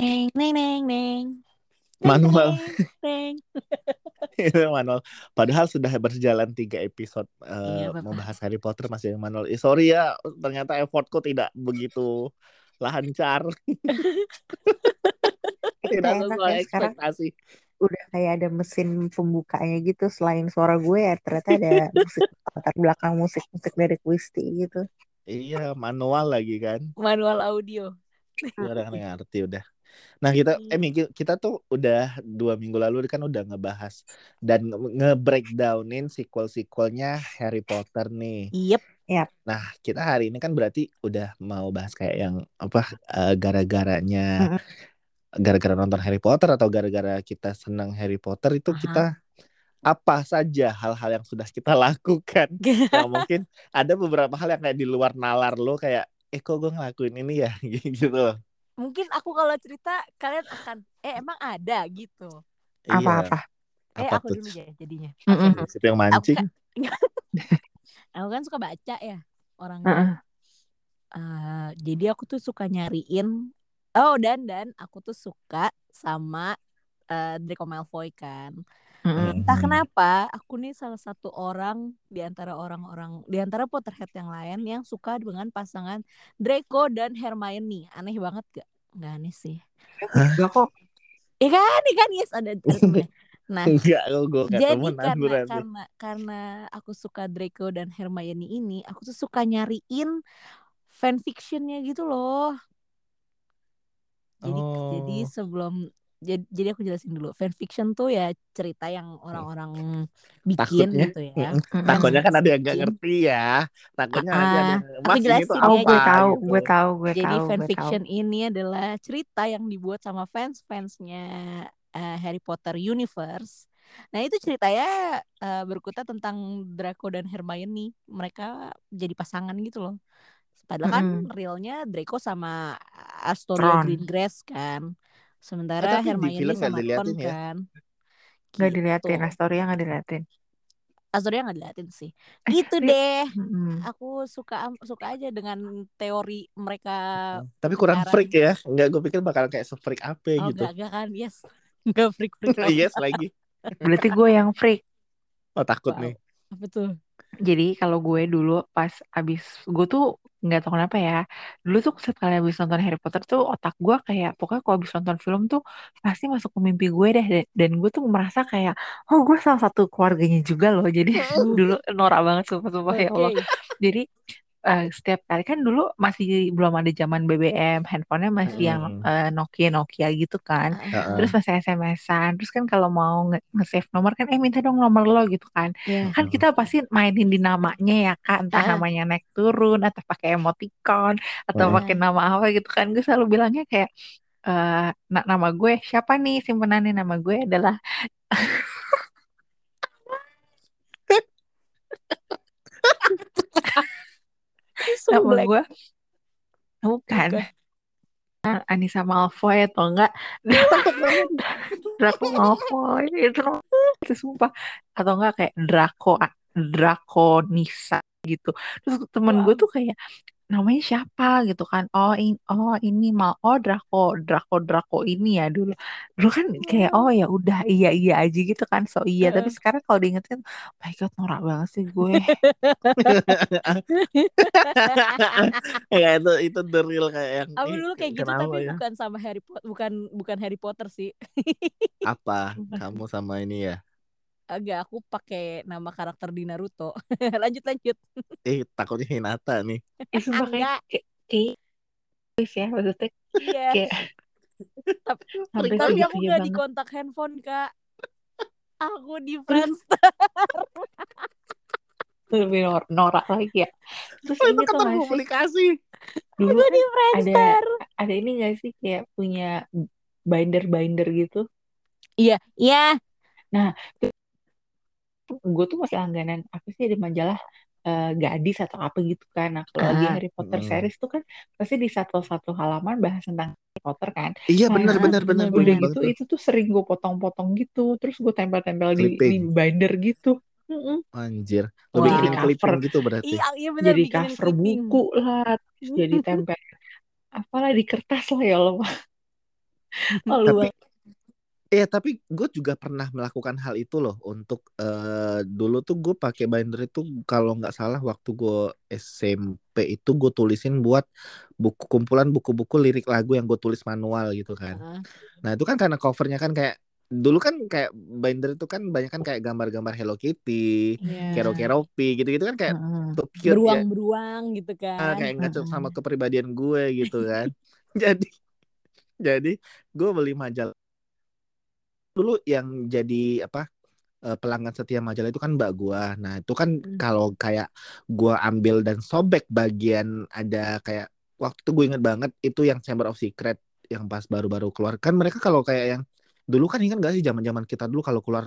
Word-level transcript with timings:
neng 0.00 0.32
neng 0.32 0.52
neng 0.56 0.82
neng 0.88 1.24
Manual. 2.00 2.56
neng 3.04 3.36
itu 4.40 4.56
manual. 4.72 5.04
Padahal 5.36 5.68
sudah 5.68 5.92
berjalan 6.00 6.48
tiga 6.56 6.80
episode 6.80 7.28
eh, 7.44 7.84
Iya, 7.84 7.92
Bapak. 7.92 8.04
membahas 8.08 8.36
Harry 8.40 8.56
Potter 8.56 8.88
masih 8.88 9.12
yang 9.12 9.20
manual. 9.20 9.44
Eh, 9.44 9.60
sorry 9.60 9.92
ya, 9.92 10.16
ternyata 10.40 10.80
effortku 10.80 11.20
tidak 11.20 11.52
begitu 11.52 12.32
lancar. 12.80 13.44
tidak 15.92 16.24
sesuai 16.24 16.52
ya 16.56 16.60
ekspektasi. 16.64 17.36
udah 17.80 18.02
kayak 18.12 18.30
ada 18.40 18.48
mesin 18.52 19.08
pembukanya 19.08 19.80
gitu 19.80 20.12
selain 20.12 20.52
suara 20.52 20.76
gue 20.76 21.00
ya 21.00 21.16
ternyata 21.20 21.56
ada 21.56 21.76
musik 21.96 22.28
latar 22.52 22.76
belakang 22.76 23.16
musik 23.20 23.44
musik 23.52 23.76
dari 23.76 24.00
Twisty 24.00 24.64
gitu. 24.64 24.88
Iya, 25.28 25.76
manual 25.76 26.32
lagi 26.32 26.56
kan. 26.56 26.80
manual 26.96 27.44
audio 27.44 27.92
Udah 28.56 28.88
nggak 28.88 29.20
ngerti 29.20 29.44
udah. 29.44 29.64
Nah 30.20 30.30
kita, 30.36 30.60
eh 30.68 30.76
Mi, 30.76 30.92
kita 30.92 31.40
tuh 31.40 31.64
udah 31.72 32.20
dua 32.20 32.60
minggu 32.60 32.76
lalu 32.76 33.08
kan 33.08 33.24
udah 33.24 33.40
ngebahas 33.48 34.04
dan 34.36 34.68
nge-breakdownin 34.68 36.12
sequel-sequelnya 36.12 37.16
Harry 37.40 37.64
Potter 37.64 38.12
nih. 38.12 38.52
Yep. 38.52 38.82
Nah 39.48 39.64
kita 39.80 40.04
hari 40.04 40.28
ini 40.28 40.36
kan 40.36 40.52
berarti 40.52 40.92
udah 41.00 41.32
mau 41.40 41.72
bahas 41.72 41.96
kayak 41.96 42.16
yang 42.20 42.36
apa 42.60 43.00
eh, 43.16 43.34
gara-garanya, 43.40 44.52
gara-gara 45.32 45.72
nonton 45.72 46.00
Harry 46.04 46.20
Potter 46.20 46.52
atau 46.52 46.68
gara-gara 46.68 47.16
kita 47.24 47.56
senang 47.56 47.96
Harry 47.96 48.20
Potter 48.20 48.60
itu 48.60 48.76
Aha. 48.76 48.80
kita 48.80 49.04
apa 49.80 50.20
saja 50.28 50.76
hal-hal 50.76 51.10
yang 51.16 51.24
sudah 51.24 51.48
kita 51.48 51.72
lakukan. 51.72 52.52
Yang 52.92 53.08
mungkin 53.08 53.40
ada 53.72 53.96
beberapa 53.96 54.36
hal 54.36 54.52
yang 54.52 54.60
kayak 54.60 54.76
di 54.76 54.84
luar 54.84 55.16
nalar 55.16 55.56
lo 55.56 55.80
kayak, 55.80 56.04
eh 56.28 56.40
kok 56.44 56.60
gue 56.60 56.68
ngelakuin 56.68 57.16
ini 57.24 57.34
ya 57.48 57.56
gitu 57.64 58.12
loh. 58.12 58.36
Mungkin 58.80 59.06
aku 59.12 59.30
kalau 59.36 59.52
cerita 59.60 60.00
kalian 60.16 60.48
akan 60.48 60.76
eh 61.04 61.20
emang 61.20 61.36
ada 61.36 61.84
gitu 61.92 62.40
Iya. 62.88 62.96
Apa-apa? 62.96 63.38
eh 64.00 64.08
Apa 64.08 64.16
aku 64.16 64.26
tuh? 64.32 64.40
dulu 64.40 64.48
ya 64.56 64.66
jadinya. 64.80 65.12
Prinsip 65.28 65.82
yang 65.84 66.00
mancing. 66.00 66.40
aku 68.16 68.28
kan 68.32 68.42
suka 68.42 68.58
baca 68.58 68.96
ya 68.98 69.18
orangnya 69.60 69.92
Heeh. 69.92 70.10
Eh, 71.10 71.68
jadi 71.82 72.14
aku 72.14 72.22
tuh 72.22 72.38
suka 72.38 72.70
nyariin 72.70 73.50
oh 73.98 74.14
dan 74.22 74.46
dan 74.46 74.70
aku 74.78 75.02
tuh 75.02 75.10
suka 75.12 75.74
sama 75.90 76.54
eh, 77.10 77.36
Draco 77.42 77.66
Malfoy 77.66 78.14
kan 78.14 78.54
Mm-mm. 79.10 79.42
entah 79.42 79.56
Hmm. 79.58 79.62
kenapa 79.66 80.10
aku 80.30 80.52
nih 80.62 80.72
salah 80.76 81.00
satu 81.00 81.28
orang 81.34 81.92
di 82.06 82.20
antara 82.22 82.54
orang-orang 82.54 83.26
di 83.26 83.38
antara 83.42 83.66
Potterhead 83.66 84.10
yang 84.14 84.30
lain 84.30 84.58
yang 84.62 84.82
suka 84.86 85.18
dengan 85.18 85.50
pasangan 85.50 86.00
Draco 86.38 86.86
dan 86.92 87.18
Hermione 87.18 87.90
aneh 87.96 88.16
banget 88.22 88.44
gak 88.62 88.68
nggak 88.94 89.12
aneh 89.18 89.34
sih 89.34 89.58
Enggak 90.14 90.48
kok. 90.54 90.68
Iya 91.40 91.48
kan, 91.56 91.80
iya 91.88 91.94
kan 91.96 92.08
yes 92.12 92.32
ada. 92.36 92.52
Nah, 93.50 93.66
Enggak, 93.66 94.02
gue 94.30 94.42
gak 94.46 94.60
jadi 94.62 94.88
karena 95.02 95.30
karena 95.50 95.82
karena 95.98 96.40
aku 96.70 96.90
suka 96.94 97.26
Draco 97.26 97.66
dan 97.74 97.88
Hermione 97.90 98.46
ini, 98.46 98.78
aku 98.86 99.10
tuh 99.10 99.16
suka 99.16 99.42
nyariin 99.42 100.22
fanfictionnya 100.90 101.82
gitu 101.82 102.06
loh. 102.06 102.54
Jadi 104.40 104.60
jadi 104.92 105.16
Oh. 105.22 105.28
sebelum 105.28 105.74
jadi, 106.28 106.44
jadi 106.56 106.68
aku 106.72 106.82
jelasin 106.88 107.12
dulu. 107.16 107.28
Fanfiction 107.40 107.86
tuh 107.98 108.08
ya 108.16 108.22
cerita 108.56 108.84
yang 108.96 109.08
orang-orang 109.26 109.72
bikin 110.48 110.88
Takutnya. 110.88 111.04
gitu 111.04 111.18
ya. 111.32 111.46
Mm-mm. 111.74 111.88
Takutnya 111.88 112.20
kan 112.26 112.32
ada 112.38 112.48
yang 112.52 112.60
gak 112.68 112.76
ngerti 112.80 113.08
ya. 113.30 113.36
Takutnya 113.96 114.32
nanti 114.40 114.54
ada 114.62 114.70
Ah, 114.70 114.76
yang 114.76 114.84
aku 115.04 115.16
tuh 115.24 115.24
jelasin 115.24 115.64
apa 115.66 115.76
ya, 115.76 115.80
gue 115.86 115.96
tahu, 116.06 116.28
gitu. 116.32 116.48
gue 116.48 116.60
tahu, 116.68 116.88
gue 117.02 117.12
Jadi 117.16 117.24
tahu, 117.24 117.44
fanfiction 117.48 118.02
ini 118.06 118.36
adalah 118.50 118.94
cerita 119.06 119.40
yang 119.54 119.64
dibuat 119.72 120.00
sama 120.06 120.22
fans-fansnya 120.34 121.16
eh, 121.96 122.14
Harry 122.22 122.40
Potter 122.46 122.74
Universe. 122.92 123.66
Nah 124.12 124.20
itu 124.26 124.36
ceritanya 124.44 124.84
eh, 125.44 125.62
berkutat 125.70 126.04
tentang 126.10 126.36
Draco 126.76 127.06
dan 127.14 127.24
Hermione. 127.32 127.92
Mereka 128.18 128.42
jadi 129.00 129.14
pasangan 129.20 129.56
gitu 129.66 129.78
loh. 129.84 129.94
Padahal 130.68 130.90
kan 130.96 131.06
Mm-mm. 131.06 131.32
realnya 131.38 131.72
Draco 131.90 132.16
sama 132.22 132.78
Astoria 133.32 133.74
Ron. 133.74 133.78
Greengrass 133.82 134.34
kan. 134.50 134.82
Sementara 135.48 135.90
di 136.04 136.06
Hermione 136.06 136.54
sama 136.62 136.78
Ron 136.94 137.10
diliatin 137.10 137.18
ya. 137.26 137.32
kan. 137.32 137.56
Gak 138.60 138.70
Gitu. 138.70 138.76
diliatin, 138.76 139.18
Astoria 139.28 139.62
gak 139.70 139.78
diliatin. 139.82 140.22
Astoria 141.14 141.40
nggak 141.44 141.56
diliatin 141.58 141.88
sih. 141.98 142.10
Eh, 142.48 142.54
Gitu 142.54 142.74
Ri- 142.82 142.88
deh. 142.88 143.26
Mm-mm. 143.36 143.86
Aku 143.86 144.04
suka 144.36 144.54
suka 144.90 145.04
aja 145.16 145.26
dengan 145.36 145.58
teori 145.98 146.32
mereka 146.64 146.90
Tapi 147.62 147.74
kurang 147.80 148.00
pacaran. 148.00 148.06
freak 148.10 148.30
ya. 148.36 148.52
Enggak 148.68 148.86
gue 148.92 149.00
pikir 149.06 149.20
bakal 149.24 149.44
kayak 149.52 149.66
se-freak 149.68 150.00
apa 150.04 150.30
Oh 150.38 150.48
gitu. 150.48 150.52
enggak, 150.52 150.68
enggak 150.74 150.90
kan, 150.94 151.08
yes. 151.20 151.36
Enggak 151.86 152.08
freak-freak 152.16 152.54
banget. 152.60 152.76
yes 152.78 152.94
lagi. 153.00 153.32
Berarti 153.82 154.08
gue 154.12 154.28
yang 154.32 154.50
freak. 154.56 154.80
Oh 155.56 155.64
takut 155.66 155.94
Wow. 155.94 156.02
nih. 156.02 156.14
Apa 156.52 156.66
tuh? 156.74 156.86
Jadi 157.48 157.62
kalau 157.80 157.98
gue 158.06 158.20
dulu 158.34 158.50
pas 158.76 158.92
abis 159.18 159.40
gue 159.76 159.84
tuh 159.92 160.02
nggak 160.44 160.58
tahu 160.62 160.72
kenapa 160.76 160.96
ya 161.06 161.12
dulu 161.64 161.76
tuh 161.86 161.92
sekali 162.08 162.32
abis 162.40 162.54
nonton 162.60 162.80
Harry 162.84 162.98
Potter 163.02 163.22
tuh 163.30 163.40
otak 163.52 163.74
gue 163.86 163.96
kayak 164.08 164.30
pokoknya 164.38 164.60
kalau 164.64 164.76
abis 164.80 164.90
nonton 164.96 165.16
film 165.24 165.42
tuh 165.52 165.60
pasti 166.04 166.24
masuk 166.32 166.50
ke 166.56 166.60
mimpi 166.66 166.86
gue 166.96 167.08
deh 167.16 167.24
dan, 167.32 167.44
dan 167.60 167.70
gue 167.80 167.88
tuh 167.96 168.02
merasa 168.14 168.40
kayak 168.52 168.72
oh 169.08 169.18
gue 169.26 169.36
salah 169.44 169.60
satu 169.64 169.80
keluarganya 169.92 170.38
juga 170.50 170.66
loh. 170.76 170.86
Jadi 170.98 171.10
dulu 171.58 171.72
norak 171.98 172.20
banget 172.26 172.44
sumpah-sumpah 172.50 172.96
ya 173.04 173.08
Allah. 173.16 173.32
Jadi 173.84 173.98
eh, 174.62 174.86
setiap 174.92 175.24
kali 175.24 175.40
kan 175.40 175.58
dulu 175.60 175.88
masih 175.96 176.52
belum 176.52 176.76
ada 176.76 176.92
zaman 176.92 177.24
BBM 177.24 177.80
handphonenya 177.82 178.30
masih 178.30 178.62
yang 178.68 179.00
Hmm. 179.00 179.02
eh, 179.02 179.28
Nokia 179.32 179.68
Nokia 179.68 180.08
gitu 180.12 180.36
kan 180.36 180.76
Heeh. 180.76 181.16
terus 181.16 181.32
masih 181.32 181.58
SMS-an 181.58 182.36
terus 182.36 182.52
kan 182.52 182.64
kalau 182.64 182.88
mau 182.92 183.24
nge- 183.28 183.40
nge-save 183.56 183.88
nomor 183.88 184.12
kan 184.12 184.28
eh 184.28 184.36
minta 184.36 184.60
dong 184.60 184.76
nomor 184.76 185.04
lo 185.04 185.24
gitu 185.26 185.48
kan 185.50 185.72
Iya. 185.88 186.12
kan 186.12 186.28
kita 186.28 186.52
pasti 186.52 186.84
mainin 186.88 187.26
di 187.26 187.40
namanya 187.40 187.94
ya 187.96 188.12
kak 188.20 188.38
entah 188.44 188.60
Ah. 188.60 188.68
namanya 188.76 189.02
naik 189.08 189.24
turun 189.32 189.80
atau 189.80 190.04
pakai 190.04 190.36
emoticon 190.36 191.16
atau 191.48 191.64
Ah. 191.66 191.72
pakai 191.80 191.94
nama 191.96 192.20
apa 192.36 192.52
gitu 192.52 192.68
kan 192.68 192.92
gue 192.92 193.00
selalu 193.00 193.24
bilangnya 193.32 193.64
kayak 193.64 193.88
eh 194.40 194.88
na- 195.08 195.24
nama 195.24 195.48
gue 195.52 195.80
siapa 195.80 196.16
nih 196.16 196.40
simpenannya 196.40 196.92
nama 196.92 197.16
gue 197.16 197.48
adalah 197.48 197.76
nama 205.10 205.22
Black. 205.30 205.46
gue 205.46 205.62
bukan 206.80 207.30
Bukan. 207.30 207.44
Ah, 208.40 208.64
Anissa 208.72 209.04
Malfoy 209.04 209.68
atau 209.68 209.92
enggak 209.92 210.10
Draco 212.00 212.26
Malfoy 212.32 213.04
itu 213.12 213.42
itu 214.00 214.14
sumpah 214.16 214.48
atau 214.96 215.12
enggak 215.20 215.32
kayak 215.36 215.54
Draco 215.60 216.16
Draco 216.56 217.44
Nisa 217.52 218.00
gitu 218.24 218.50
terus 218.80 218.96
temen 219.12 219.44
gue 219.44 219.54
Wow. 219.54 219.60
tuh 219.60 219.68
kayak 219.68 219.96
namanya 220.52 220.80
siapa 220.90 221.24
gitu 221.48 221.62
kan? 221.72 221.84
Oh 221.96 222.12
ini 222.22 222.36
oh 222.50 222.72
ini 222.88 223.04
mal 223.20 223.32
oh 223.46 223.56
Draco 223.64 223.96
Draco 224.26 224.54
Draco 224.66 224.96
ini 225.12 225.28
ya 225.40 225.44
dulu. 225.56 225.70
Dulu 226.16 226.28
kan 226.38 226.46
kayak 226.68 226.90
oh 226.96 227.08
ya 227.18 227.24
udah 227.36 227.56
iya 227.72 227.88
iya 227.98 228.12
aja 228.22 228.38
gitu 228.50 228.64
kan 228.72 228.82
so 228.92 228.98
iya. 229.12 229.26
Tapi 229.36 229.48
sekarang 229.56 229.80
kalau 229.86 229.98
diingetin 230.02 230.40
oh 230.70 230.76
my 230.82 230.90
god 230.98 231.10
norak 231.18 231.40
banget 231.48 231.68
sih 231.74 231.84
gue. 231.96 232.14
Ya 236.02 236.08
itu 236.18 236.30
itu 236.46 236.58
the 236.72 236.78
real 236.88 237.06
kayak 237.14 237.32
yang 237.40 237.52
Aku 237.58 237.72
"Ih, 237.74 237.80
dulu 237.80 237.92
kayak 237.98 238.12
gitu 238.24 238.32
tapi 238.40 238.56
ya? 238.66 238.72
bukan 238.72 238.92
sama 238.96 239.18
Harry 239.20 239.42
Potter, 239.44 239.62
bukan 239.66 239.92
bukan 240.14 240.36
Harry 240.40 240.56
Potter 240.56 240.86
sih. 240.88 241.10
Apa? 242.12 242.34
Kamu 242.76 243.04
sama 243.12 243.34
ini 243.44 243.56
ya? 243.68 243.74
Agak 244.50 244.76
aku 244.84 244.96
pakai 245.12 245.62
nama 245.70 245.90
karakter 245.94 246.28
di 246.34 246.42
Naruto. 246.48 246.90
lanjut 247.42 247.62
lanjut. 247.68 247.96
Eh 248.48 248.58
takutnya 248.76 249.06
Hinata 249.12 249.52
nih. 249.68 249.78
eh 250.14 250.20
sumpah 250.24 250.48
kayak 250.50 250.66
Enggak. 250.66 250.78
kayak 250.90 251.04
ya 252.56 252.64
maksudnya 252.72 253.08
Iya. 253.38 253.60
kayak 253.74 253.90
Tapi, 255.54 255.68
tapi 255.80 255.98
aku 256.06 256.16
nggak 256.24 256.40
di 256.46 256.50
kontak 256.50 256.88
handphone 256.94 257.36
kak. 257.46 257.70
Aku 258.80 259.20
di 259.20 259.36
Friendster. 259.44 260.00
lebih 262.30 262.60
nor- 262.66 262.88
norak 262.96 263.26
lagi 263.26 263.66
ya 263.66 263.68
terus 264.22 264.38
Oh, 264.40 264.46
itu 264.46 264.52
ini 264.54 264.64
tuh 264.66 264.66
kantor 264.78 264.86
gak 264.94 265.02
sih 265.10 265.20
komunikasi. 265.26 265.66
dulu 266.38 266.62
Aku 266.62 266.70
di 266.74 266.82
ada 267.16 267.32
Friendster. 267.32 267.64
ada 268.00 268.12
ini 268.20 268.30
gak 268.42 268.54
sih 268.62 268.70
kayak 268.80 269.02
punya 269.16 269.66
binder 270.30 270.64
binder 270.74 271.08
gitu 271.20 271.38
Iya, 272.20 272.36
iya. 272.60 273.00
Gue 275.56 275.64
tuh 275.70 275.78
masih 275.82 275.96
langganan 276.02 276.40
apa 276.56 276.68
sih 276.76 276.86
di 276.92 276.96
majalah 277.06 277.38
eh, 277.88 278.08
gadis 278.22 278.56
atau 278.64 278.78
apa 278.86 278.98
gitu 279.10 279.24
kan 279.36 279.48
nah 279.56 279.64
kalau 279.70 279.84
lagi 279.90 280.04
Ah. 280.04 280.12
Harry 280.14 280.28
Potter 280.36 280.60
Mm. 280.60 280.68
series 280.70 280.94
tuh 281.02 281.08
kan 281.14 281.22
pasti 281.58 281.74
di 281.84 281.88
satu-satu 281.96 282.50
halaman 282.60 282.96
bahas 283.04 283.22
tentang 283.28 283.48
Harry 283.56 283.80
Potter 283.86 284.08
kan 284.18 284.30
Iya 284.52 284.66
Nah, 284.68 284.74
benar 284.76 284.96
benar 285.04 285.22
benar 285.30 285.48
udah 285.58 285.74
ingat 285.74 285.80
gitu 285.84 285.98
banget 285.98 285.98
tuh. 286.04 286.12
itu 286.12 286.22
tuh 286.30 286.38
sering 286.46 286.66
gue 286.74 286.82
potong-potong 286.90 287.48
gitu 287.60 287.80
terus 288.00 288.16
gue 288.24 288.32
tempel-tempel 288.38 288.90
di, 289.00 289.04
di 289.28 289.36
Clipping. 289.36 289.42
binder 289.56 289.92
gitu 290.06 290.28
Mm-mm. 290.70 290.96
Anjir. 291.22 291.64
Bikinin 291.94 292.34
Jadi 292.34 292.38
clipping 292.42 292.58
cover. 292.60 292.74
gitu 292.86 292.98
berarti. 293.06 293.34
Iya, 293.34 293.44
iya 293.60 293.70
benar 293.76 293.92
jadi 293.92 294.00
bikinin 294.04 294.34
cover 294.34 294.44
clipping. 294.44 294.80
buku 294.86 294.98
lah 295.20 295.44
terus 295.58 295.90
jadi 296.00 296.16
tempel 296.26 296.56
apalah 297.38 297.70
di 297.78 297.84
kertas 297.90 298.24
lah 298.34 298.42
ya 298.50 298.56
Allah 298.60 298.90
Oh, 300.28 300.42
Tapi 300.44 300.66
Iya, 301.70 301.84
tapi 301.94 302.08
gue 302.36 302.48
juga 302.58 302.72
pernah 302.82 303.06
melakukan 303.16 303.54
hal 303.64 303.74
itu 303.82 303.96
loh 304.04 304.14
untuk 304.26 304.58
eh, 304.82 305.38
dulu 305.58 305.76
tuh 305.86 305.96
gue 306.04 306.14
pakai 306.24 306.44
binder 306.52 306.80
itu 306.86 307.00
kalau 307.30 307.50
nggak 307.58 307.70
salah 307.78 308.00
waktu 308.10 308.28
gue 308.40 308.54
SMP 308.90 309.76
itu 309.94 310.10
gue 310.20 310.30
tulisin 310.38 310.74
buat 310.86 311.04
buku 311.62 311.84
kumpulan 311.92 312.26
buku-buku 312.34 312.74
lirik 312.84 313.06
lagu 313.12 313.30
yang 313.38 313.46
gue 313.50 313.58
tulis 313.64 313.80
manual 313.90 314.26
gitu 314.38 314.52
kan. 314.62 314.76
Heeh. 314.80 315.02
Nah 315.42 315.50
itu 315.54 315.64
kan 315.70 315.76
karena 315.82 315.96
covernya 316.02 316.38
kan 316.44 316.52
kayak 316.58 316.74
dulu 317.24 317.38
kan 317.46 317.54
kayak 317.72 317.90
binder 318.22 318.50
itu 318.56 318.66
kan 318.74 318.82
banyak 318.94 319.10
kan 319.14 319.22
kayak 319.26 319.40
gambar-gambar 319.46 319.94
Hello 319.98 320.14
Kitty, 320.22 320.52
Iya. 321.02 321.22
Kero 321.34 321.50
Keropi 321.58 322.04
gitu-gitu 322.18 322.44
kan 322.50 322.56
kayak 322.62 322.74
tuh 323.16 323.26
cute 323.42 323.64
ya. 323.74 323.80
Beruang-beruang 323.80 324.42
gitu 324.58 324.72
Ah, 325.00 325.12
kan. 325.12 325.16
kayak 325.18 325.32
nggak 325.38 325.50
cocok 325.54 325.66
sama 325.72 325.88
kepribadian 325.94 326.48
gue 326.58 326.82
gitu 327.00 327.16
kan. 327.30 327.46
Jadi 328.02 328.26
jadi 329.26 329.50
gue 329.98 330.08
beli 330.16 330.32
majalah 330.42 330.76
dulu 332.16 332.30
yang 332.54 332.66
jadi 332.94 333.14
apa 333.46 333.60
eh, 334.26 334.36
pelanggan 334.42 334.74
setia 334.78 335.00
majalah 335.08 335.30
itu 335.32 335.42
kan 335.44 335.52
mbak 335.58 335.70
gua. 335.80 336.02
Nah, 336.22 336.32
itu 336.42 336.52
kan 336.60 336.70
Hmm. 336.84 337.00
kalau 337.00 337.26
kayak 337.42 337.68
gua 338.18 338.34
ambil 338.48 338.76
dan 338.86 338.98
sobek 339.10 339.44
bagian 339.58 340.08
ada 340.38 340.58
kayak 340.86 341.06
waktu 341.42 341.58
itu 341.64 341.70
gue 341.76 341.84
inget 341.88 342.02
banget 342.08 342.30
itu 342.46 342.60
yang 342.70 342.78
Chamber 342.84 343.06
of 343.10 343.16
Secret 343.22 343.56
yang 343.92 344.04
pas 344.12 344.24
baru-baru 344.34 344.68
keluar. 344.76 344.94
Kan 345.04 345.14
mereka 345.20 345.38
kalau 345.46 345.60
kayak 345.68 345.86
yang 345.98 346.02
dulu 346.52 346.66
kan 346.72 346.80
ingat 346.84 346.98
gak 347.04 347.12
sih 347.16 347.22
zaman-zaman 347.28 347.64
kita 347.72 347.84
dulu 347.90 348.02
kalau 348.08 348.20
keluar 348.26 348.46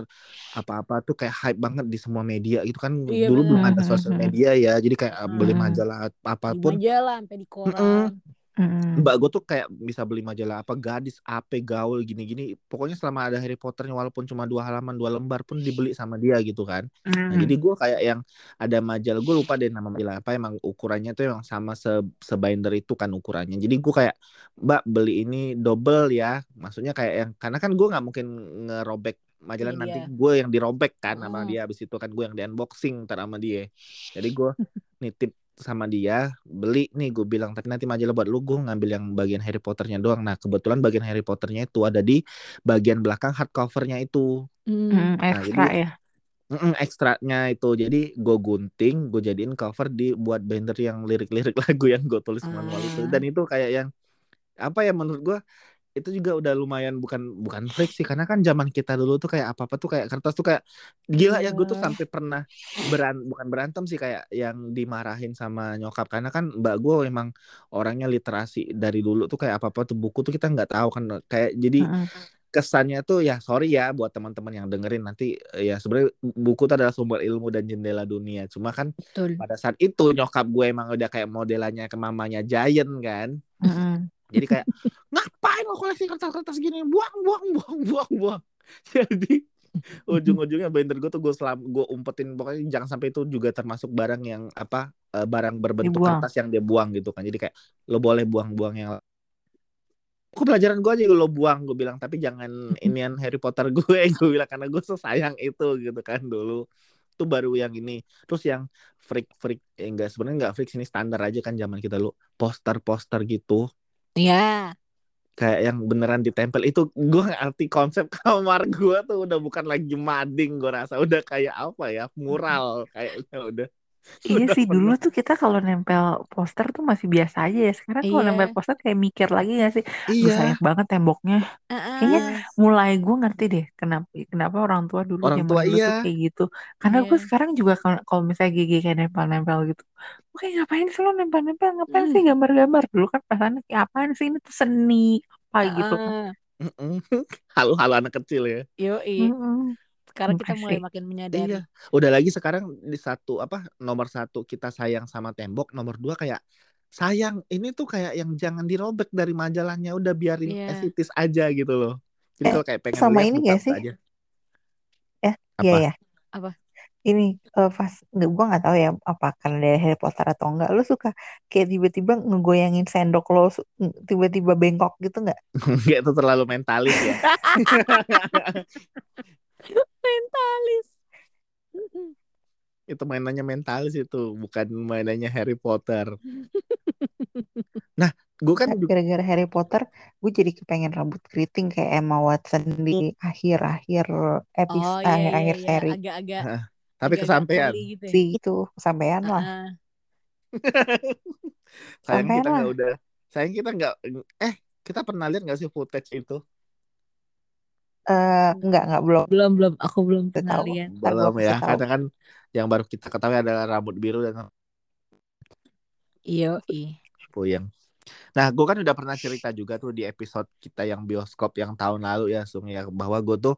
apa-apa 0.60 0.94
tuh 1.08 1.16
kayak 1.20 1.36
hype 1.42 1.60
banget 1.66 1.86
di 1.94 1.98
semua 2.04 2.24
media 2.34 2.58
gitu 2.68 2.80
kan. 2.86 2.94
Iya, 3.12 3.26
dulu 3.28 3.42
belum 3.56 3.64
benar. 3.64 3.70
ada 3.70 3.82
sosial 3.86 4.14
media 4.24 4.54
ya. 4.58 4.72
Jadi 4.86 4.96
kayak 5.02 5.18
beli 5.38 5.54
Hmm. 5.54 5.64
majalah 5.64 6.10
Di 6.32 6.32
apa 6.34 6.50
pun 6.62 6.74
majalah 6.74 7.14
sampai 7.20 7.38
di 7.42 7.48
koran. 7.56 8.10
Mm-mm. 8.10 8.20
Mm-mm. 8.54 9.02
Mbak 9.02 9.16
gue 9.18 9.30
tuh 9.34 9.44
kayak 9.50 9.68
bisa 9.74 10.06
beli 10.06 10.22
majalah 10.22 10.62
apa 10.62 10.78
gadis, 10.78 11.18
AP, 11.26 11.66
gaul 11.66 12.06
gini-gini. 12.06 12.54
Pokoknya 12.70 12.94
selama 12.94 13.26
ada 13.26 13.38
Harry 13.42 13.58
Potternya 13.58 13.98
walaupun 13.98 14.30
cuma 14.30 14.46
dua 14.46 14.62
halaman, 14.70 14.94
dua 14.94 15.10
lembar 15.10 15.42
pun 15.42 15.58
dibeli 15.58 15.98
sama 15.98 16.22
dia 16.22 16.38
gitu 16.46 16.62
kan. 16.62 16.86
Nah 17.26 17.34
Mm. 17.34 17.42
jadi 17.42 17.54
gue 17.58 17.74
kayak 17.82 18.00
yang 18.06 18.20
ada 18.62 18.78
majalah 18.86 19.22
gue 19.26 19.36
lupa 19.42 19.54
deh 19.58 19.70
nama 19.74 19.90
majalah 19.90 20.22
apa 20.22 20.30
emang 20.38 20.54
ukurannya 20.62 21.12
tuh 21.18 21.24
emang 21.34 21.42
sama 21.42 21.74
se 21.74 21.90
sebinder 22.22 22.70
itu 22.78 22.94
kan 22.94 23.10
ukurannya. 23.10 23.58
Jadi 23.58 23.76
gue 23.82 23.94
kayak 24.00 24.16
Mbak 24.62 24.82
beli 24.86 25.12
ini 25.26 25.38
double 25.58 26.14
ya. 26.14 26.46
Maksudnya 26.54 26.94
kayak 26.94 27.14
yang 27.18 27.30
karena 27.42 27.58
kan 27.58 27.72
gue 27.74 27.88
nggak 27.90 28.04
mungkin 28.06 28.26
ngerobek 28.70 29.18
majalah 29.44 29.74
Iya, 29.74 29.80
nanti 29.82 29.98
dia. 30.00 30.08
gue 30.20 30.32
yang 30.40 30.50
dirobek 30.54 30.92
kan 31.04 31.16
sama 31.20 31.42
Oh. 31.42 31.48
dia 31.50 31.60
habis 31.66 31.80
itu 31.84 31.96
kan 31.98 32.10
gue 32.14 32.24
yang 32.30 32.36
di 32.38 32.44
unboxing 32.48 32.94
ntar 33.10 33.18
sama 33.26 33.38
dia. 33.42 33.66
Jadi 34.16 34.28
gue 34.30 34.50
nitip 35.04 35.32
sama 35.54 35.86
dia 35.86 36.34
beli 36.44 36.90
nih 36.98 37.14
gue 37.14 37.26
bilang 37.30 37.54
tapi 37.54 37.70
nanti 37.70 37.86
majalah 37.86 38.14
buat 38.14 38.26
lu 38.26 38.42
gue 38.42 38.58
ngambil 38.66 38.90
yang 38.90 39.06
bagian 39.14 39.42
Harry 39.46 39.62
Potternya 39.62 40.02
doang 40.02 40.26
nah 40.26 40.34
kebetulan 40.34 40.82
bagian 40.82 41.06
Harry 41.06 41.22
Potternya 41.22 41.70
itu 41.70 41.86
ada 41.86 42.02
di 42.02 42.26
bagian 42.66 43.00
belakang 43.06 43.32
hardcovernya 43.38 44.02
itu. 44.02 44.46
Mm, 44.66 44.90
Nah, 44.94 45.10
ekstra 45.34 45.66
jadi- 45.70 45.78
ya. 45.86 45.90
Mm-mm, 46.54 46.74
ekstraknya 46.78 47.40
itu 47.50 47.70
jadi 47.74 48.14
gue 48.14 48.38
gunting 48.38 49.10
gue 49.10 49.22
jadiin 49.26 49.58
cover 49.58 49.90
di 49.90 50.14
buat 50.14 50.44
binder 50.44 50.76
yang 50.78 51.02
lirik-lirik 51.08 51.56
lagu 51.66 51.86
yang 51.90 52.04
gue 52.06 52.22
tulis 52.22 52.44
manual 52.46 52.78
itu 52.78 53.02
Ah. 53.04 53.10
dan 53.10 53.22
itu 53.26 53.42
kayak 53.48 53.70
yang 53.74 53.88
apa 54.54 54.86
ya 54.86 54.94
menurut 54.94 55.22
gue 55.24 55.38
itu 55.94 56.10
juga 56.18 56.32
udah 56.40 56.54
lumayan 56.58 56.98
bukan 57.04 57.22
bukan 57.46 57.64
freak 57.74 57.92
sih 57.94 58.02
karena 58.10 58.26
kan 58.26 58.42
zaman 58.42 58.68
kita 58.74 58.98
dulu 58.98 59.22
tuh 59.22 59.30
kayak 59.34 59.48
apa 59.54 59.62
apa 59.70 59.76
tuh 59.82 59.90
kayak 59.94 60.06
kertas 60.12 60.34
tuh 60.34 60.46
kayak 60.50 60.62
gila 61.06 61.38
ya 61.46 61.50
gue 61.54 61.66
tuh 61.70 61.78
Iya. 61.78 61.84
sampai 61.86 62.06
pernah 62.10 62.42
beran 62.82 63.16
bukan 63.30 63.48
berantem 63.54 63.84
sih 63.86 64.00
kayak 64.02 64.26
yang 64.34 64.58
dimarahin 64.78 65.32
sama 65.38 65.78
nyokap 65.78 66.06
karena 66.10 66.30
kan 66.36 66.50
mbak 66.50 66.76
gue 66.84 66.94
emang 67.10 67.30
orangnya 67.78 68.08
literasi 68.10 68.74
dari 68.74 69.00
dulu 69.06 69.30
tuh 69.32 69.38
kayak 69.42 69.62
apa 69.62 69.68
apa 69.70 69.82
tuh 69.90 69.98
buku 69.98 70.20
tuh 70.26 70.34
kita 70.34 70.50
nggak 70.50 70.70
tahu 70.74 70.88
kan 70.96 71.04
kayak 71.32 71.52
jadi 71.62 71.80
kesannya 72.54 73.02
tuh 73.02 73.26
ya 73.26 73.42
sorry 73.42 73.66
ya 73.74 73.90
buat 73.98 74.14
teman-teman 74.14 74.54
yang 74.54 74.68
dengerin 74.70 75.02
nanti 75.10 75.42
ya 75.58 75.82
sebenarnya 75.82 76.14
buku 76.22 76.70
itu 76.70 76.74
adalah 76.78 76.94
sumber 76.94 77.26
ilmu 77.26 77.50
dan 77.50 77.66
jendela 77.66 78.06
dunia 78.06 78.46
cuma 78.46 78.70
kan 78.70 78.94
Betul. 78.94 79.42
pada 79.42 79.58
saat 79.58 79.74
itu 79.82 80.14
nyokap 80.14 80.46
gue 80.46 80.66
emang 80.70 80.94
udah 80.94 81.10
kayak 81.10 81.30
modelannya 81.34 81.90
ke 81.90 81.98
mamanya 81.98 82.46
Giant 82.46 82.94
kan 83.02 83.30
Mm-mm. 83.58 84.13
Jadi 84.32 84.46
kayak 84.48 84.66
ngapain 85.12 85.66
lo 85.68 85.76
koleksi 85.76 86.06
kertas-kertas 86.08 86.58
gini? 86.58 86.86
Buang 86.88 87.16
buang 87.26 87.46
buang 87.54 87.78
buang 87.84 88.12
buang. 88.16 88.42
Jadi 88.96 89.44
ujung-ujungnya 90.06 90.70
binder 90.70 91.02
gue 91.02 91.10
tuh 91.10 91.20
gue 91.20 91.34
selam 91.34 91.60
gue 91.60 91.86
umpetin 91.90 92.38
pokoknya 92.38 92.62
jangan 92.70 92.88
sampai 92.98 93.10
itu 93.10 93.26
juga 93.26 93.50
termasuk 93.50 93.90
barang 93.90 94.22
yang 94.22 94.44
apa 94.54 94.94
eh, 95.18 95.26
barang 95.26 95.58
berbentuk 95.58 95.98
Dibuang. 95.98 96.22
kertas 96.22 96.34
yang 96.40 96.48
dia 96.54 96.62
buang 96.62 96.94
gitu 96.94 97.10
kan. 97.12 97.26
Jadi 97.26 97.38
kayak 97.50 97.56
lo 97.90 97.98
boleh 98.00 98.24
buang-buang 98.24 98.76
yang 98.78 98.92
Aku 100.34 100.50
pelajaran 100.50 100.82
gue 100.82 100.92
aja 100.98 101.06
lo 101.14 101.30
buang 101.30 101.62
gue 101.70 101.78
bilang. 101.78 101.98
Tapi 102.02 102.18
jangan 102.18 102.50
inian 102.86 103.14
Harry 103.22 103.38
Potter 103.38 103.70
gue 103.70 103.98
gue 104.10 104.28
bilang 104.34 104.50
karena 104.50 104.66
gue 104.66 104.82
sesayang 104.82 105.36
itu 105.38 105.66
gitu 105.78 106.02
kan 106.02 106.22
dulu. 106.26 106.66
Itu 107.14 107.24
baru 107.30 107.54
yang 107.54 107.74
ini. 107.78 108.02
Terus 108.26 108.42
yang 108.50 108.62
freak 108.98 109.30
freak 109.38 109.62
eh, 109.78 109.86
enggak 109.90 110.10
sebenarnya 110.10 110.38
enggak 110.50 110.54
freak 110.58 110.70
sini 110.74 110.86
standar 110.90 111.22
aja 111.22 111.40
kan 111.46 111.54
zaman 111.54 111.78
kita 111.78 112.02
lu. 112.02 112.10
Poster-poster 112.34 113.22
gitu 113.30 113.70
Iya. 114.16 114.74
kayak 115.40 115.60
yang 115.68 115.78
beneran 115.90 116.22
ditempel. 116.28 116.62
Itu 116.70 116.94
gue 116.94 117.24
ngerti 117.30 117.66
konsep 117.76 118.06
kamar 118.14 118.62
gue 118.70 118.98
tuh 119.10 119.18
udah 119.26 119.38
bukan 119.42 119.66
lagi 119.72 119.94
mading 119.98 120.62
gue 120.62 120.72
rasa. 120.78 120.94
Udah 121.02 121.20
kayak 121.26 121.56
apa 121.58 121.86
ya? 121.90 122.04
Mural 122.14 122.86
kayaknya 122.94 123.38
udah 123.50 123.68
Iya 124.30 124.44
sih 124.56 124.66
dulu 124.74 124.90
tuh 125.04 125.12
kita 125.18 125.32
kalau 125.42 125.58
nempel 125.66 126.04
poster 126.32 126.66
tuh 126.76 126.84
masih 126.92 127.08
biasa 127.16 127.38
aja 127.46 127.58
ya. 127.68 127.72
Sekarang 127.80 128.04
kalau 128.10 128.22
Iya. 128.22 128.28
nempel 128.28 128.48
poster 128.56 128.76
kayak 128.84 128.98
mikir 129.06 129.28
lagi 129.38 129.52
gak 129.64 129.72
sih? 129.76 129.84
Duh 130.22 130.32
iya 130.32 130.34
sayang 130.38 130.60
banget 130.68 130.86
temboknya. 130.92 131.36
Kayaknya 131.96 132.20
mulai 132.64 132.90
gue 133.04 133.14
ngerti 133.22 133.44
deh 133.54 133.64
kenapa 133.80 134.08
kenapa 134.34 134.58
orang 134.66 134.82
tua 134.90 135.02
dulu 135.12 135.26
Orang 135.26 135.40
zaman 135.40 135.58
tua 135.58 135.64
dulu 135.66 135.78
tuh 135.88 135.94
iya. 135.94 135.96
kayak 136.02 136.16
gitu. 136.24 136.42
Karena 136.82 136.98
gue 137.08 137.18
Iya. 137.18 137.24
sekarang 137.26 137.50
juga 137.60 137.74
kalau 138.08 138.22
misalnya 138.30 138.54
gigi 138.60 138.76
kayak 138.84 138.98
nempel-nempel 139.00 139.58
gitu. 139.70 139.84
Gue 140.32 140.38
kayak 140.42 140.54
ngapain 140.58 140.88
sih 140.94 141.02
lo 141.06 141.10
nempel-nempel? 141.20 141.70
Ngapain 141.78 142.06
Hmm. 142.06 142.14
sih 142.14 142.22
gambar-gambar? 142.30 142.84
Dulu 142.94 143.06
kan 143.14 143.22
perasaannya 143.28 143.62
kayak 143.68 143.82
apaan 143.86 144.12
sih 144.18 144.26
ini 144.30 144.38
tuh 144.48 144.54
seni 144.62 144.96
apa 145.54 145.60
gitu 145.78 145.94
kan. 146.04 146.14
Halo-halo 147.58 147.94
anak 148.00 148.14
kecil 148.18 148.44
ya 148.50 148.60
Yoi. 148.78 149.18
Mm-mm. 149.20 149.78
Sekarang 150.14 150.38
kita 150.38 150.54
mulai 150.54 150.78
makin 150.78 151.04
menyadari. 151.10 151.50
Iya, 151.50 151.62
udah 151.90 152.10
lagi 152.14 152.30
sekarang 152.30 152.78
di 152.86 152.98
satu 153.02 153.42
apa 153.42 153.66
nomor 153.82 154.06
satu 154.06 154.46
kita 154.46 154.70
sayang 154.70 155.10
sama 155.10 155.34
tembok, 155.34 155.74
nomor 155.74 155.98
dua 155.98 156.14
kayak 156.14 156.38
sayang 156.94 157.42
ini 157.50 157.74
tuh 157.74 157.90
kayak 157.90 158.14
yang 158.14 158.30
jangan 158.38 158.70
dirobek 158.70 159.10
dari 159.10 159.34
majalahnya, 159.34 159.98
udah 159.98 160.14
biarin 160.14 160.54
Iya. 160.54 160.70
as 160.78 160.86
it 160.86 160.94
is 161.02 161.10
aja 161.18 161.50
gitu 161.50 161.74
loh. 161.74 161.94
Jadi 162.38 162.46
Eh, 162.46 162.54
kalau 162.54 162.66
kayak 162.66 162.82
pengen 162.86 163.02
sama 163.02 163.26
lihat 163.26 163.30
ini 163.34 163.38
gak 163.50 163.62
sih? 163.66 163.74
aja. 163.74 163.94
Ya, 165.26 165.34
Apa? 165.58 165.66
iya 165.66 165.78
ya. 165.82 165.94
Apa? 166.30 166.50
Ini 167.04 167.36
eh, 167.36 167.72
pas 167.74 167.94
nggak 168.16 168.30
gue 168.32 168.46
nggak 168.48 168.64
tahu 168.64 168.76
ya 168.80 168.90
apa 169.04 169.28
karena 169.42 169.58
dari 169.60 169.78
Harry 169.82 169.98
Potter 169.98 170.24
atau 170.30 170.54
enggak. 170.54 170.70
Lu 170.72 170.86
suka 170.86 171.12
kayak 171.50 171.68
tiba-tiba 171.74 172.16
ngegoyangin 172.22 172.86
sendok 172.86 173.26
lo 173.34 173.50
tiba-tiba 174.06 174.54
bengkok 174.54 174.94
gitu 175.02 175.26
nggak? 175.26 175.42
Enggak 175.84 176.00
itu 176.06 176.12
terlalu 176.14 176.44
mentalis 176.46 176.94
ya. 177.02 177.18
Mentalis. 180.04 180.88
itu 182.84 183.04
mainannya 183.08 183.44
mentalis 183.48 183.96
itu, 183.96 184.36
bukan 184.36 184.68
mainannya 184.72 185.30
Harry 185.32 185.56
Potter. 185.56 186.08
Nah, 187.94 188.10
gue 188.42 188.56
kan 188.58 188.74
Gara-gara 188.74 189.22
Harry 189.22 189.46
Potter, 189.46 189.86
gue 190.18 190.32
jadi 190.34 190.50
kepengen 190.50 190.94
rambut 190.94 191.22
keriting 191.30 191.70
kayak 191.70 192.02
Emma 192.02 192.18
Watson 192.22 192.66
di 192.82 193.14
akhir-akhir 193.22 194.06
Oh 194.10 194.42
episode 194.50 195.06
iya 195.06 195.14
iya 195.14 195.14
akhir-akhir 195.14 195.58
iya. 195.58 195.66
seri 195.66 195.92
Agak-agak 195.94 196.42
tapi 197.04 197.20
agak-agak 197.20 197.24
kesampaian. 197.28 197.72
gitu 197.76 198.06
ya. 198.08 198.12
sih 198.16 198.26
itu 198.40 198.56
kesampaian 198.80 199.24
lah. 199.28 199.44
Heeh. 199.44 199.68
Sayang 202.08 202.28
kita 202.32 202.50
nggak 202.50 202.70
udah. 202.72 202.94
Sayang 203.34 203.54
kita 203.54 203.70
nggak. 203.76 203.94
Eh, 204.40 204.54
kita 204.88 205.00
pernah 205.04 205.28
lihat 205.28 205.44
nggak 205.44 205.60
sih 205.60 205.68
footage 205.68 206.10
itu? 206.16 206.40
Eh 208.10 208.50
enggak 208.64 208.82
enggak 208.86 209.02
belum 209.08 209.24
Belum 209.32 209.50
belum. 209.58 209.74
Aku 209.86 210.00
belum 210.08 210.24
gue 211.02 211.12
Belum 211.12 211.34
ya, 211.48 211.54
tahu. 211.62 211.68
karena 211.68 211.86
kan 211.92 212.02
yang 212.56 212.68
baru 212.72 212.84
kita 212.94 213.08
ketahui 213.14 213.38
adalah 213.44 213.64
rambut 213.72 213.96
biru 214.04 214.20
dan 214.26 214.36
Yoi. 216.38 216.82
puyeng. 217.34 217.66
Nah, 218.38 218.48
gue 218.56 218.66
kan 218.70 218.78
udah 218.84 218.96
pernah 218.98 219.18
cerita 219.20 219.50
juga 219.56 219.76
tuh 219.82 219.92
di 219.98 220.04
episode 220.08 220.48
kita 220.64 220.84
yang 220.88 221.04
bioskop 221.10 221.52
yang 221.62 221.74
tahun 221.80 222.02
lalu 222.08 222.36
ya, 222.36 222.42
Sung 222.50 222.68
ya, 222.70 222.86
bahwa 222.92 223.18
gue 223.24 223.38
tuh 223.42 223.56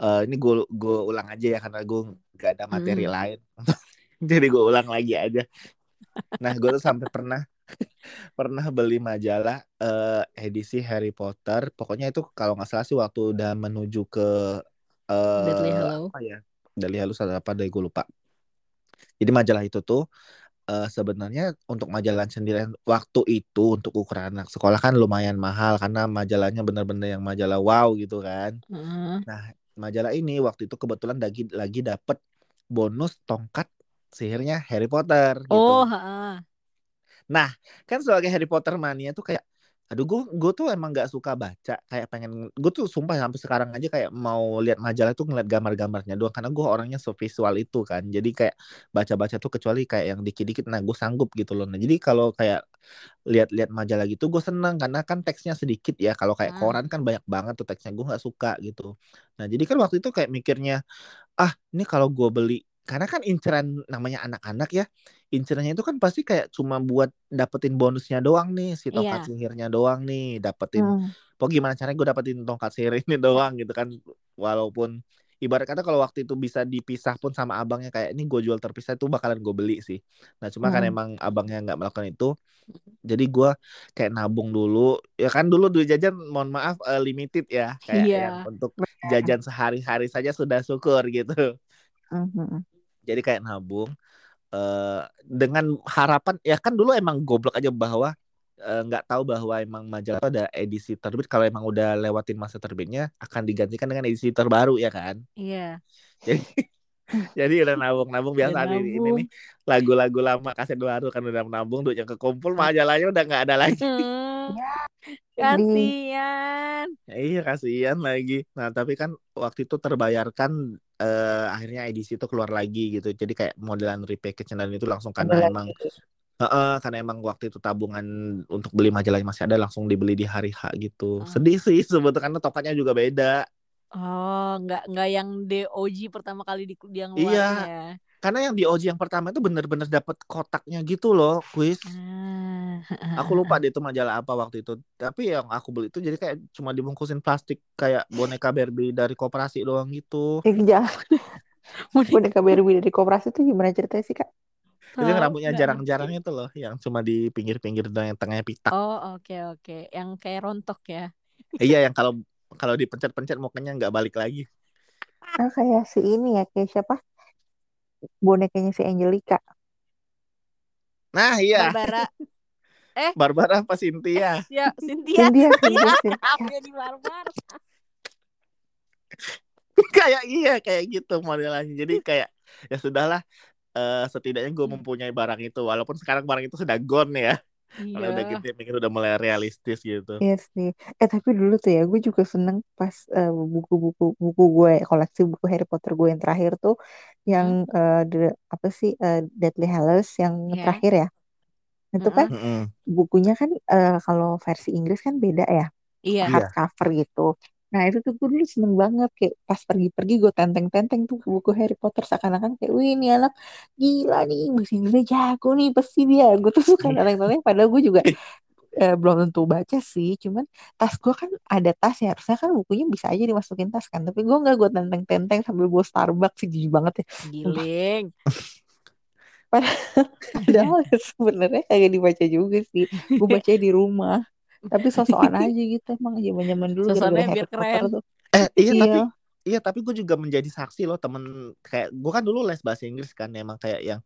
eh, 0.00 0.20
ini 0.26 0.36
gue 0.40 0.54
gue 0.70 0.96
ulang 1.10 1.28
aja 1.34 1.46
ya 1.54 1.58
karena 1.64 1.80
gue 1.90 2.00
gak 2.40 2.50
ada 2.58 2.64
materi 2.70 3.04
Hmm. 3.04 3.14
lain, 3.14 3.38
jadi 4.30 4.46
gue 4.52 4.62
ulang 4.70 4.88
lagi 4.90 5.14
aja. 5.18 5.42
Nah, 6.42 6.52
gue 6.60 6.70
tuh 6.76 6.82
sampai 6.82 7.06
pernah 7.14 7.40
pernah 8.38 8.66
beli 8.70 8.98
majalah 9.00 9.62
eh, 9.80 10.22
edisi 10.46 10.78
Harry 10.84 11.10
Potter. 11.14 11.72
Pokoknya 11.74 12.10
itu 12.10 12.20
kalau 12.38 12.54
nggak 12.56 12.68
salah 12.70 12.86
sih 12.88 12.96
waktu 12.98 13.20
udah 13.36 13.50
menuju 13.56 14.00
ke 14.10 14.26
Deathly 15.44 15.70
eh 15.70 15.76
Hallow. 15.76 16.10
apa 16.10 16.18
ya? 16.24 16.36
Deathly 16.78 16.98
Hallows 17.00 17.20
atau 17.22 17.36
apa 17.36 17.50
deh 17.56 17.68
gue 17.68 17.82
lupa. 17.82 18.02
Jadi 19.20 19.30
majalah 19.30 19.62
itu 19.66 19.78
tuh 19.84 20.02
eh, 20.70 20.88
sebenarnya 20.90 21.54
untuk 21.70 21.88
majalah 21.92 22.26
sendirian 22.30 22.72
waktu 22.84 23.20
itu 23.42 23.78
untuk 23.80 23.92
ukuran 23.94 24.34
anak 24.36 24.48
sekolah 24.52 24.78
kan 24.82 24.94
lumayan 24.96 25.36
mahal 25.40 25.78
karena 25.82 26.06
majalahnya 26.08 26.62
benar-benar 26.66 27.08
yang 27.18 27.24
majalah 27.24 27.58
wow 27.60 27.88
gitu 27.98 28.20
kan. 28.24 28.58
Heeh. 28.70 29.24
Nah, 29.28 29.40
majalah 29.78 30.12
ini 30.14 30.38
waktu 30.42 30.66
itu 30.70 30.76
kebetulan 30.78 31.18
lagi 31.22 31.48
lagi 31.52 31.80
dapet 31.84 32.18
bonus 32.70 33.18
tongkat 33.28 33.68
sihirnya 34.14 34.62
Harry 34.70 34.88
Potter 34.90 35.34
gitu. 35.50 35.72
Oh, 35.72 35.86
heeh. 35.90 36.44
Nah, 37.30 37.48
kan 37.88 38.00
sebagai 38.04 38.28
Harry 38.32 38.48
Potter 38.48 38.76
mania 38.80 39.12
tuh 39.16 39.24
kayak 39.32 39.44
aduh 39.92 40.08
gue 40.08 40.20
gue 40.40 40.52
tuh 40.56 40.66
emang 40.72 40.90
nggak 40.96 41.12
suka 41.12 41.36
baca. 41.36 41.76
Kayak 41.86 42.06
pengen 42.12 42.48
gue 42.56 42.72
tuh 42.72 42.88
sumpah 42.88 43.20
sampai 43.20 43.38
sekarang 43.40 43.70
aja 43.76 43.86
kayak 43.92 44.10
mau 44.16 44.58
lihat 44.64 44.80
majalah 44.80 45.12
tuh 45.12 45.28
ngeliat 45.28 45.44
gambar-gambarnya 45.46 46.16
doang 46.18 46.32
karena 46.34 46.48
gue 46.50 46.64
orangnya 46.66 46.98
sevisual 47.00 47.52
itu 47.60 47.84
kan. 47.86 48.02
Jadi 48.08 48.30
kayak 48.32 48.56
baca-baca 48.96 49.36
tuh 49.38 49.50
kecuali 49.52 49.84
kayak 49.84 50.06
yang 50.16 50.20
dikit-dikit 50.24 50.66
nah 50.72 50.80
gue 50.80 50.96
sanggup 50.96 51.28
gitu 51.36 51.52
loh. 51.56 51.68
Nah 51.68 51.76
jadi 51.78 51.96
kalau 52.00 52.32
kayak 52.34 52.64
lihat-lihat 53.28 53.70
majalah 53.72 54.04
gitu 54.08 54.28
gue 54.32 54.42
seneng 54.44 54.76
karena 54.80 55.00
kan 55.06 55.20
teksnya 55.24 55.54
sedikit 55.56 55.96
ya. 56.00 56.12
Kalau 56.18 56.34
kayak 56.36 56.52
Hmm. 56.52 56.58
koran 56.58 56.86
kan 56.92 57.00
banyak 57.06 57.24
banget 57.28 57.54
tuh 57.60 57.66
teksnya 57.68 57.92
gue 57.96 58.04
nggak 58.08 58.22
suka 58.24 58.56
gitu. 58.64 58.96
Nah 59.40 59.46
jadi 59.48 59.64
kan 59.68 59.76
waktu 59.80 60.00
itu 60.04 60.10
kayak 60.12 60.30
mikirnya 60.32 60.82
ah 61.40 61.52
ini 61.74 61.84
kalau 61.88 62.08
gue 62.12 62.28
beli 62.34 62.58
karena 62.84 63.06
kan 63.08 63.20
inceran 63.24 63.80
namanya 63.88 64.24
anak-anak 64.28 64.70
ya 64.72 64.84
incerannya 65.32 65.72
itu 65.72 65.82
kan 65.82 65.96
pasti 65.96 66.20
kayak 66.22 66.52
cuma 66.52 66.78
buat 66.78 67.08
dapetin 67.32 67.74
bonusnya 67.80 68.20
doang 68.20 68.52
nih 68.52 68.76
si 68.76 68.92
tongkat 68.92 69.24
Iya. 69.24 69.28
sihirnya 69.32 69.66
doang 69.72 70.04
nih 70.04 70.38
dapetin 70.38 70.84
Hmm. 70.84 71.08
pokok 71.34 71.50
gimana 71.50 71.74
caranya 71.74 71.96
gue 71.98 72.08
dapetin 72.12 72.38
tongkat 72.46 72.70
sihir 72.76 72.92
ini 73.02 73.16
doang 73.18 73.56
gitu 73.58 73.72
kan 73.72 73.88
walaupun 74.38 75.00
ibarat 75.42 75.66
kata 75.66 75.82
kalau 75.82 75.98
waktu 76.00 76.22
itu 76.24 76.36
bisa 76.38 76.62
dipisah 76.62 77.18
pun 77.18 77.34
sama 77.34 77.58
abangnya 77.58 77.90
kayak 77.90 78.14
ini 78.14 78.22
gue 78.24 78.40
jual 78.46 78.56
terpisah 78.62 78.94
itu 78.96 79.10
bakalan 79.10 79.40
gue 79.42 79.54
beli 79.56 79.76
sih 79.82 79.98
nah 80.38 80.48
cuma 80.52 80.68
kan 80.70 80.84
Hmm. 80.84 80.92
emang 80.92 81.08
abangnya 81.18 81.58
nggak 81.64 81.78
melakukan 81.80 82.06
itu 82.12 82.28
jadi 83.04 83.24
gue 83.28 83.50
kayak 83.92 84.12
nabung 84.16 84.48
dulu 84.52 84.96
ya 85.20 85.28
kan 85.28 85.48
dulu 85.52 85.68
duit 85.68 85.84
jajan 85.84 86.16
mohon 86.32 86.48
maaf 86.48 86.80
eh, 86.88 87.00
limited 87.00 87.44
ya 87.48 87.76
kayak 87.84 88.04
Iya. 88.08 88.18
yang 88.28 88.36
untuk 88.48 88.72
jajan 89.12 89.40
sehari-hari 89.44 90.08
saja 90.08 90.32
sudah 90.32 90.60
syukur 90.64 91.04
gitu 91.12 91.56
Hmm, 92.12 92.28
hmm, 92.30 92.62
jadi 93.06 93.20
kayak 93.20 93.40
nabung 93.44 93.90
eh 94.54 95.02
dengan 95.26 95.64
harapan 95.86 96.34
ya 96.46 96.56
kan 96.58 96.72
dulu 96.78 96.94
emang 96.94 97.20
goblok 97.26 97.54
aja 97.58 97.70
bahwa 97.74 98.14
eh, 98.58 98.80
nggak 98.86 99.04
tahu 99.10 99.22
bahwa 99.26 99.54
emang 99.58 99.84
majalah 99.90 100.22
itu 100.22 100.30
ada 100.30 100.44
edisi 100.54 100.94
terbit 100.94 101.26
kalau 101.26 101.42
emang 101.44 101.64
udah 101.66 101.98
lewatin 101.98 102.38
masa 102.38 102.56
terbitnya 102.62 103.10
akan 103.18 103.42
digantikan 103.42 103.90
dengan 103.90 104.06
edisi 104.06 104.30
terbaru 104.30 104.78
ya 104.78 104.88
kan 104.94 105.18
Iya. 105.34 105.82
jadi 106.26 106.42
jadi 107.36 107.54
udah 107.68 107.76
nabung-nabung 107.76 108.32
biasa 108.32 108.64
Udah 108.64 108.78
ini 108.80 108.96
nabung. 108.96 109.16
nih 109.20 109.26
lagu-lagu 109.68 110.18
lama 110.24 110.50
kaset 110.56 110.78
baru 110.80 111.12
kan 111.12 111.20
udah 111.20 111.42
nabung 111.44 111.84
duit 111.84 112.00
yang 112.00 112.08
kekumpul 112.08 112.56
majalahnya 112.56 113.12
udah 113.12 113.22
nggak 113.26 113.42
ada 113.50 113.56
lagi 113.60 113.82
Hmm. 113.84 114.54
Ya, 117.04 117.16
iya 117.20 117.40
kasihan 117.44 117.98
lagi. 118.00 118.48
Nah 118.56 118.72
tapi 118.72 118.96
kan 118.96 119.10
waktu 119.36 119.68
itu 119.68 119.76
terbayarkan 119.76 120.80
eh, 121.02 121.46
akhirnya 121.54 121.80
edisi 121.90 122.16
itu 122.18 122.26
keluar 122.30 122.50
lagi 122.52 122.80
gitu. 123.00 123.08
Jadi 123.14 123.32
kayak 123.38 123.54
modelan 123.60 124.00
repackage 124.06 124.52
dan 124.54 124.70
itu 124.74 124.86
langsung 124.88 125.12
karena 125.14 125.42
emang 125.46 125.68
Heeh, 126.42 126.82
karena 126.82 126.98
emang 127.06 127.22
waktu 127.22 127.46
itu 127.46 127.62
tabungan 127.62 128.02
untuk 128.50 128.74
beli 128.74 128.90
majalahnya 128.90 129.22
masih 129.30 129.46
ada 129.46 129.56
langsung 129.62 129.86
dibeli 129.86 130.18
di 130.18 130.26
hari 130.26 130.50
H 130.50 130.74
gitu. 130.82 131.22
Oh. 131.22 131.26
Sedih 131.30 131.62
sih 131.62 131.78
sebetulnya 131.86 132.22
karena 132.26 132.38
tokatnya 132.42 132.74
juga 132.74 132.90
beda. 132.90 133.46
Oh, 133.94 134.46
nggak 134.62 134.80
nggak 134.90 135.08
yang 135.16 135.28
DOG 135.48 135.98
pertama 136.14 136.42
kali 136.48 136.62
di 136.70 136.74
dia 136.94 137.04
ngeluarin 137.10 137.50
Iya. 137.50 137.66
ya. 137.66 137.70
Karena 138.24 138.48
yang 138.48 138.56
di 138.56 138.64
OG 138.64 138.88
yang 138.88 138.96
pertama 138.96 139.28
itu 139.28 139.36
bener-bener 139.36 139.84
dapet 139.84 140.16
kotaknya 140.24 140.80
gitu 140.80 141.12
loh, 141.12 141.44
kuis. 141.52 141.76
Ah. 141.84 142.80
Aku 143.20 143.36
lupa 143.36 143.60
deh 143.60 143.68
itu 143.68 143.84
majalah 143.84 144.24
apa 144.24 144.32
waktu 144.32 144.64
itu. 144.64 144.80
Tapi 144.96 145.28
yang 145.28 145.44
aku 145.52 145.68
beli 145.68 145.92
itu 145.92 146.00
jadi 146.00 146.16
kayak 146.16 146.36
cuma 146.56 146.72
dibungkusin 146.72 147.20
plastik 147.20 147.60
kayak 147.76 148.08
boneka 148.08 148.48
Barbie 148.48 148.96
dari 148.96 149.12
koperasi 149.12 149.60
doang 149.60 149.92
gitu. 149.92 150.40
Eh, 150.48 150.56
jangan. 150.56 150.88
Boneka 152.16 152.40
Barbie 152.40 152.80
dari 152.80 152.88
koperasi 152.88 153.28
itu 153.28 153.44
gimana 153.44 153.76
ceritanya 153.76 154.04
sih 154.08 154.16
kak? 154.16 154.32
Itu 154.96 155.04
yang 155.04 155.20
rambutnya 155.20 155.52
jarang-jarang 155.52 156.16
itu 156.16 156.30
loh, 156.32 156.48
yang 156.56 156.80
cuma 156.80 157.04
di 157.04 157.28
pinggir-pinggir 157.28 157.92
doang 157.92 158.14
yang 158.14 158.18
tengahnya 158.20 158.46
pitak. 158.46 158.72
Oh, 158.72 159.20
oke 159.20 159.36
oke. 159.52 159.92
Yang 159.92 160.08
kayak 160.16 160.40
rontok 160.48 160.80
ya. 160.88 161.04
Iya, 161.60 161.84
yang 161.84 161.92
kalau 161.92 162.24
kalau 162.56 162.72
dipencet-pencet 162.72 163.36
mukanya 163.36 163.76
nggak 163.76 163.92
balik 163.92 164.16
lagi. 164.16 164.48
Ah 165.20 165.50
kayak 165.50 165.84
si 165.90 165.98
ini 165.98 166.38
ya 166.38 166.46
kayak 166.46 166.70
siapa? 166.70 167.04
Bonekanya 168.22 168.70
si 168.74 168.82
Angelica. 168.84 169.38
Nah, 171.14 171.38
iya. 171.38 171.70
Barbara. 171.70 172.04
Barbara 173.14 173.54
apa 173.62 173.74
Cynthia? 173.74 174.42
Ya, 174.50 174.70
Cynthia. 174.78 175.30
Cynthia, 175.30 175.48
Cynthia, 175.62 175.92
Cynthia. 176.02 176.58
Di 176.62 176.72
Barbara? 176.74 177.30
kayak 179.96 180.22
iya 180.30 180.52
kayak 180.62 180.82
gitu 180.90 181.14
modelnya. 181.22 181.62
Jadi 181.66 181.94
kayak 182.02 182.28
ya 182.70 182.76
sudahlah 182.78 183.20
eh, 183.74 184.04
setidaknya 184.10 184.50
gue 184.54 184.66
Hmm. 184.66 184.74
mempunyai 184.78 185.10
barang 185.10 185.40
itu 185.42 185.60
walaupun 185.66 185.98
sekarang 185.98 186.22
barang 186.26 186.46
itu 186.46 186.56
sudah 186.58 186.78
gone 186.78 187.14
ya. 187.18 187.34
Kalau 187.74 188.06
udah 188.14 188.22
Iya. 188.22 188.38
gede 188.38 188.48
mikir 188.54 188.74
udah 188.78 188.86
mulai 188.86 189.18
realistis 189.18 189.82
gitu. 189.82 190.22
Iya 190.22 190.38
sih. 190.38 190.70
Eh 191.02 191.08
tapi 191.10 191.34
dulu 191.34 191.58
tuh 191.58 191.74
ya 191.74 191.82
gue 191.82 191.98
juga 191.98 192.22
seneng 192.22 192.62
pas 192.78 192.94
eh, 193.10 193.30
buku-buku 193.34 194.14
buku 194.14 194.42
gue 194.54 194.72
koleksi 194.86 195.26
buku 195.26 195.44
Harry 195.50 195.66
Potter 195.66 195.98
gue 195.98 196.06
yang 196.14 196.22
terakhir 196.22 196.54
tuh 196.62 196.78
yang 197.32 197.48
eh, 197.76 197.94
the- 198.10 198.36
apa 198.54 198.68
sih 198.78 198.90
eh, 199.04 199.18
Deathly 199.40 199.66
Hallows 199.74 200.08
yang 200.22 200.34
Iya. 200.46 200.62
terakhir 200.62 200.92
ya. 201.00 201.06
Itu 201.96 202.10
kan 202.18 202.28
Mm-mm. 202.30 202.72
bukunya 202.96 203.32
kan 203.40 203.50
eh, 203.74 203.90
kalau 204.06 204.28
versi 204.46 204.68
Inggris 204.78 205.00
kan 205.06 205.16
beda 205.24 205.44
ya, 205.58 205.64
Iya. 206.02 206.28
Iya. 206.30 206.34
hardcover 206.34 206.88
gitu. 207.00 207.20
Nah 207.72 207.82
itu 207.88 207.98
tuh 208.06 208.12
gue 208.18 208.28
dulu 208.32 208.44
seneng 208.54 208.74
banget 208.82 209.10
kayak 209.18 209.34
pas 209.48 209.60
pergi-pergi 209.68 210.14
gue 210.22 210.32
tenteng-tenteng 210.38 211.00
tuh 211.10 211.18
buku 211.34 211.50
Harry 211.60 211.76
Potter 211.82 212.04
seakan-akan 212.10 212.52
kayak 212.58 212.72
wih 212.78 212.88
ini 212.96 213.06
anak 213.16 213.32
gila 213.82 214.16
nih 214.30 214.40
bahasa 214.56 214.72
Inggrisnya 214.78 215.04
jago 215.12 215.48
nih 215.58 215.68
pasti 215.76 216.00
dia. 216.10 216.24
Gue 216.42 216.50
tuh 216.56 216.64
suka 216.72 216.86
tenteng-tenteng 216.96 217.42
padahal 217.46 217.68
gue 217.74 217.82
juga 217.88 218.00
eh, 218.78 218.94
belum 218.98 219.28
tentu 219.28 219.46
baca 219.46 219.78
sih. 219.78 220.18
Cuman 220.18 220.44
tas 220.74 220.94
gue 220.98 221.14
kan 221.14 221.30
ada 221.46 221.70
tas 221.74 221.96
ya 222.02 222.12
harusnya 222.14 222.36
kan 222.38 222.50
bukunya 222.52 222.84
bisa 222.90 223.10
aja 223.10 223.22
dimasukin 223.22 223.70
tas 223.70 223.86
kan. 223.86 224.02
Tapi 224.02 224.20
gue 224.22 224.36
nggak 224.36 224.56
gue 224.58 224.70
tenteng-tenteng 224.74 225.40
sambil 225.46 225.70
bawa 225.70 225.84
Starbucks 225.86 226.38
sih 226.42 226.48
jijik 226.50 226.70
banget 226.74 226.94
ya. 227.02 227.06
Giling. 227.30 228.04
Padahal 230.34 230.82
sebenarnya 231.14 231.62
kagak 231.70 231.90
dibaca 231.94 232.24
juga 232.26 232.58
sih. 232.74 232.90
Gue 232.90 233.28
baca 233.30 233.52
di 233.54 233.70
rumah. 233.70 234.18
Tapi 234.64 234.88
sosokan 234.88 235.36
aja 235.36 235.60
gitu 235.60 235.94
emang 235.94 236.16
zaman-zaman 236.16 236.70
dulu 236.72 236.88
gara-gara 236.88 237.04
Suasananya 237.04 237.28
Harry 237.28 237.36
biar 237.36 237.48
keren. 237.52 237.82
tuh. 237.92 238.02
Eh 238.34 238.48
iya 238.56 238.72
tapi 238.74 238.98
Iya. 238.98 239.04
iya 239.44 239.58
tapi 239.60 239.78
gue 239.84 239.94
juga 240.00 240.14
menjadi 240.16 240.48
saksi 240.48 240.88
loh 240.88 240.96
temen 240.96 241.52
kayak 241.60 241.92
gue 241.92 242.10
kan 242.10 242.24
dulu 242.24 242.40
les 242.48 242.64
bahasa 242.64 242.88
Inggris 242.88 243.12
kan 243.12 243.28
emang 243.36 243.60
kayak 243.60 243.84
yang 243.84 244.00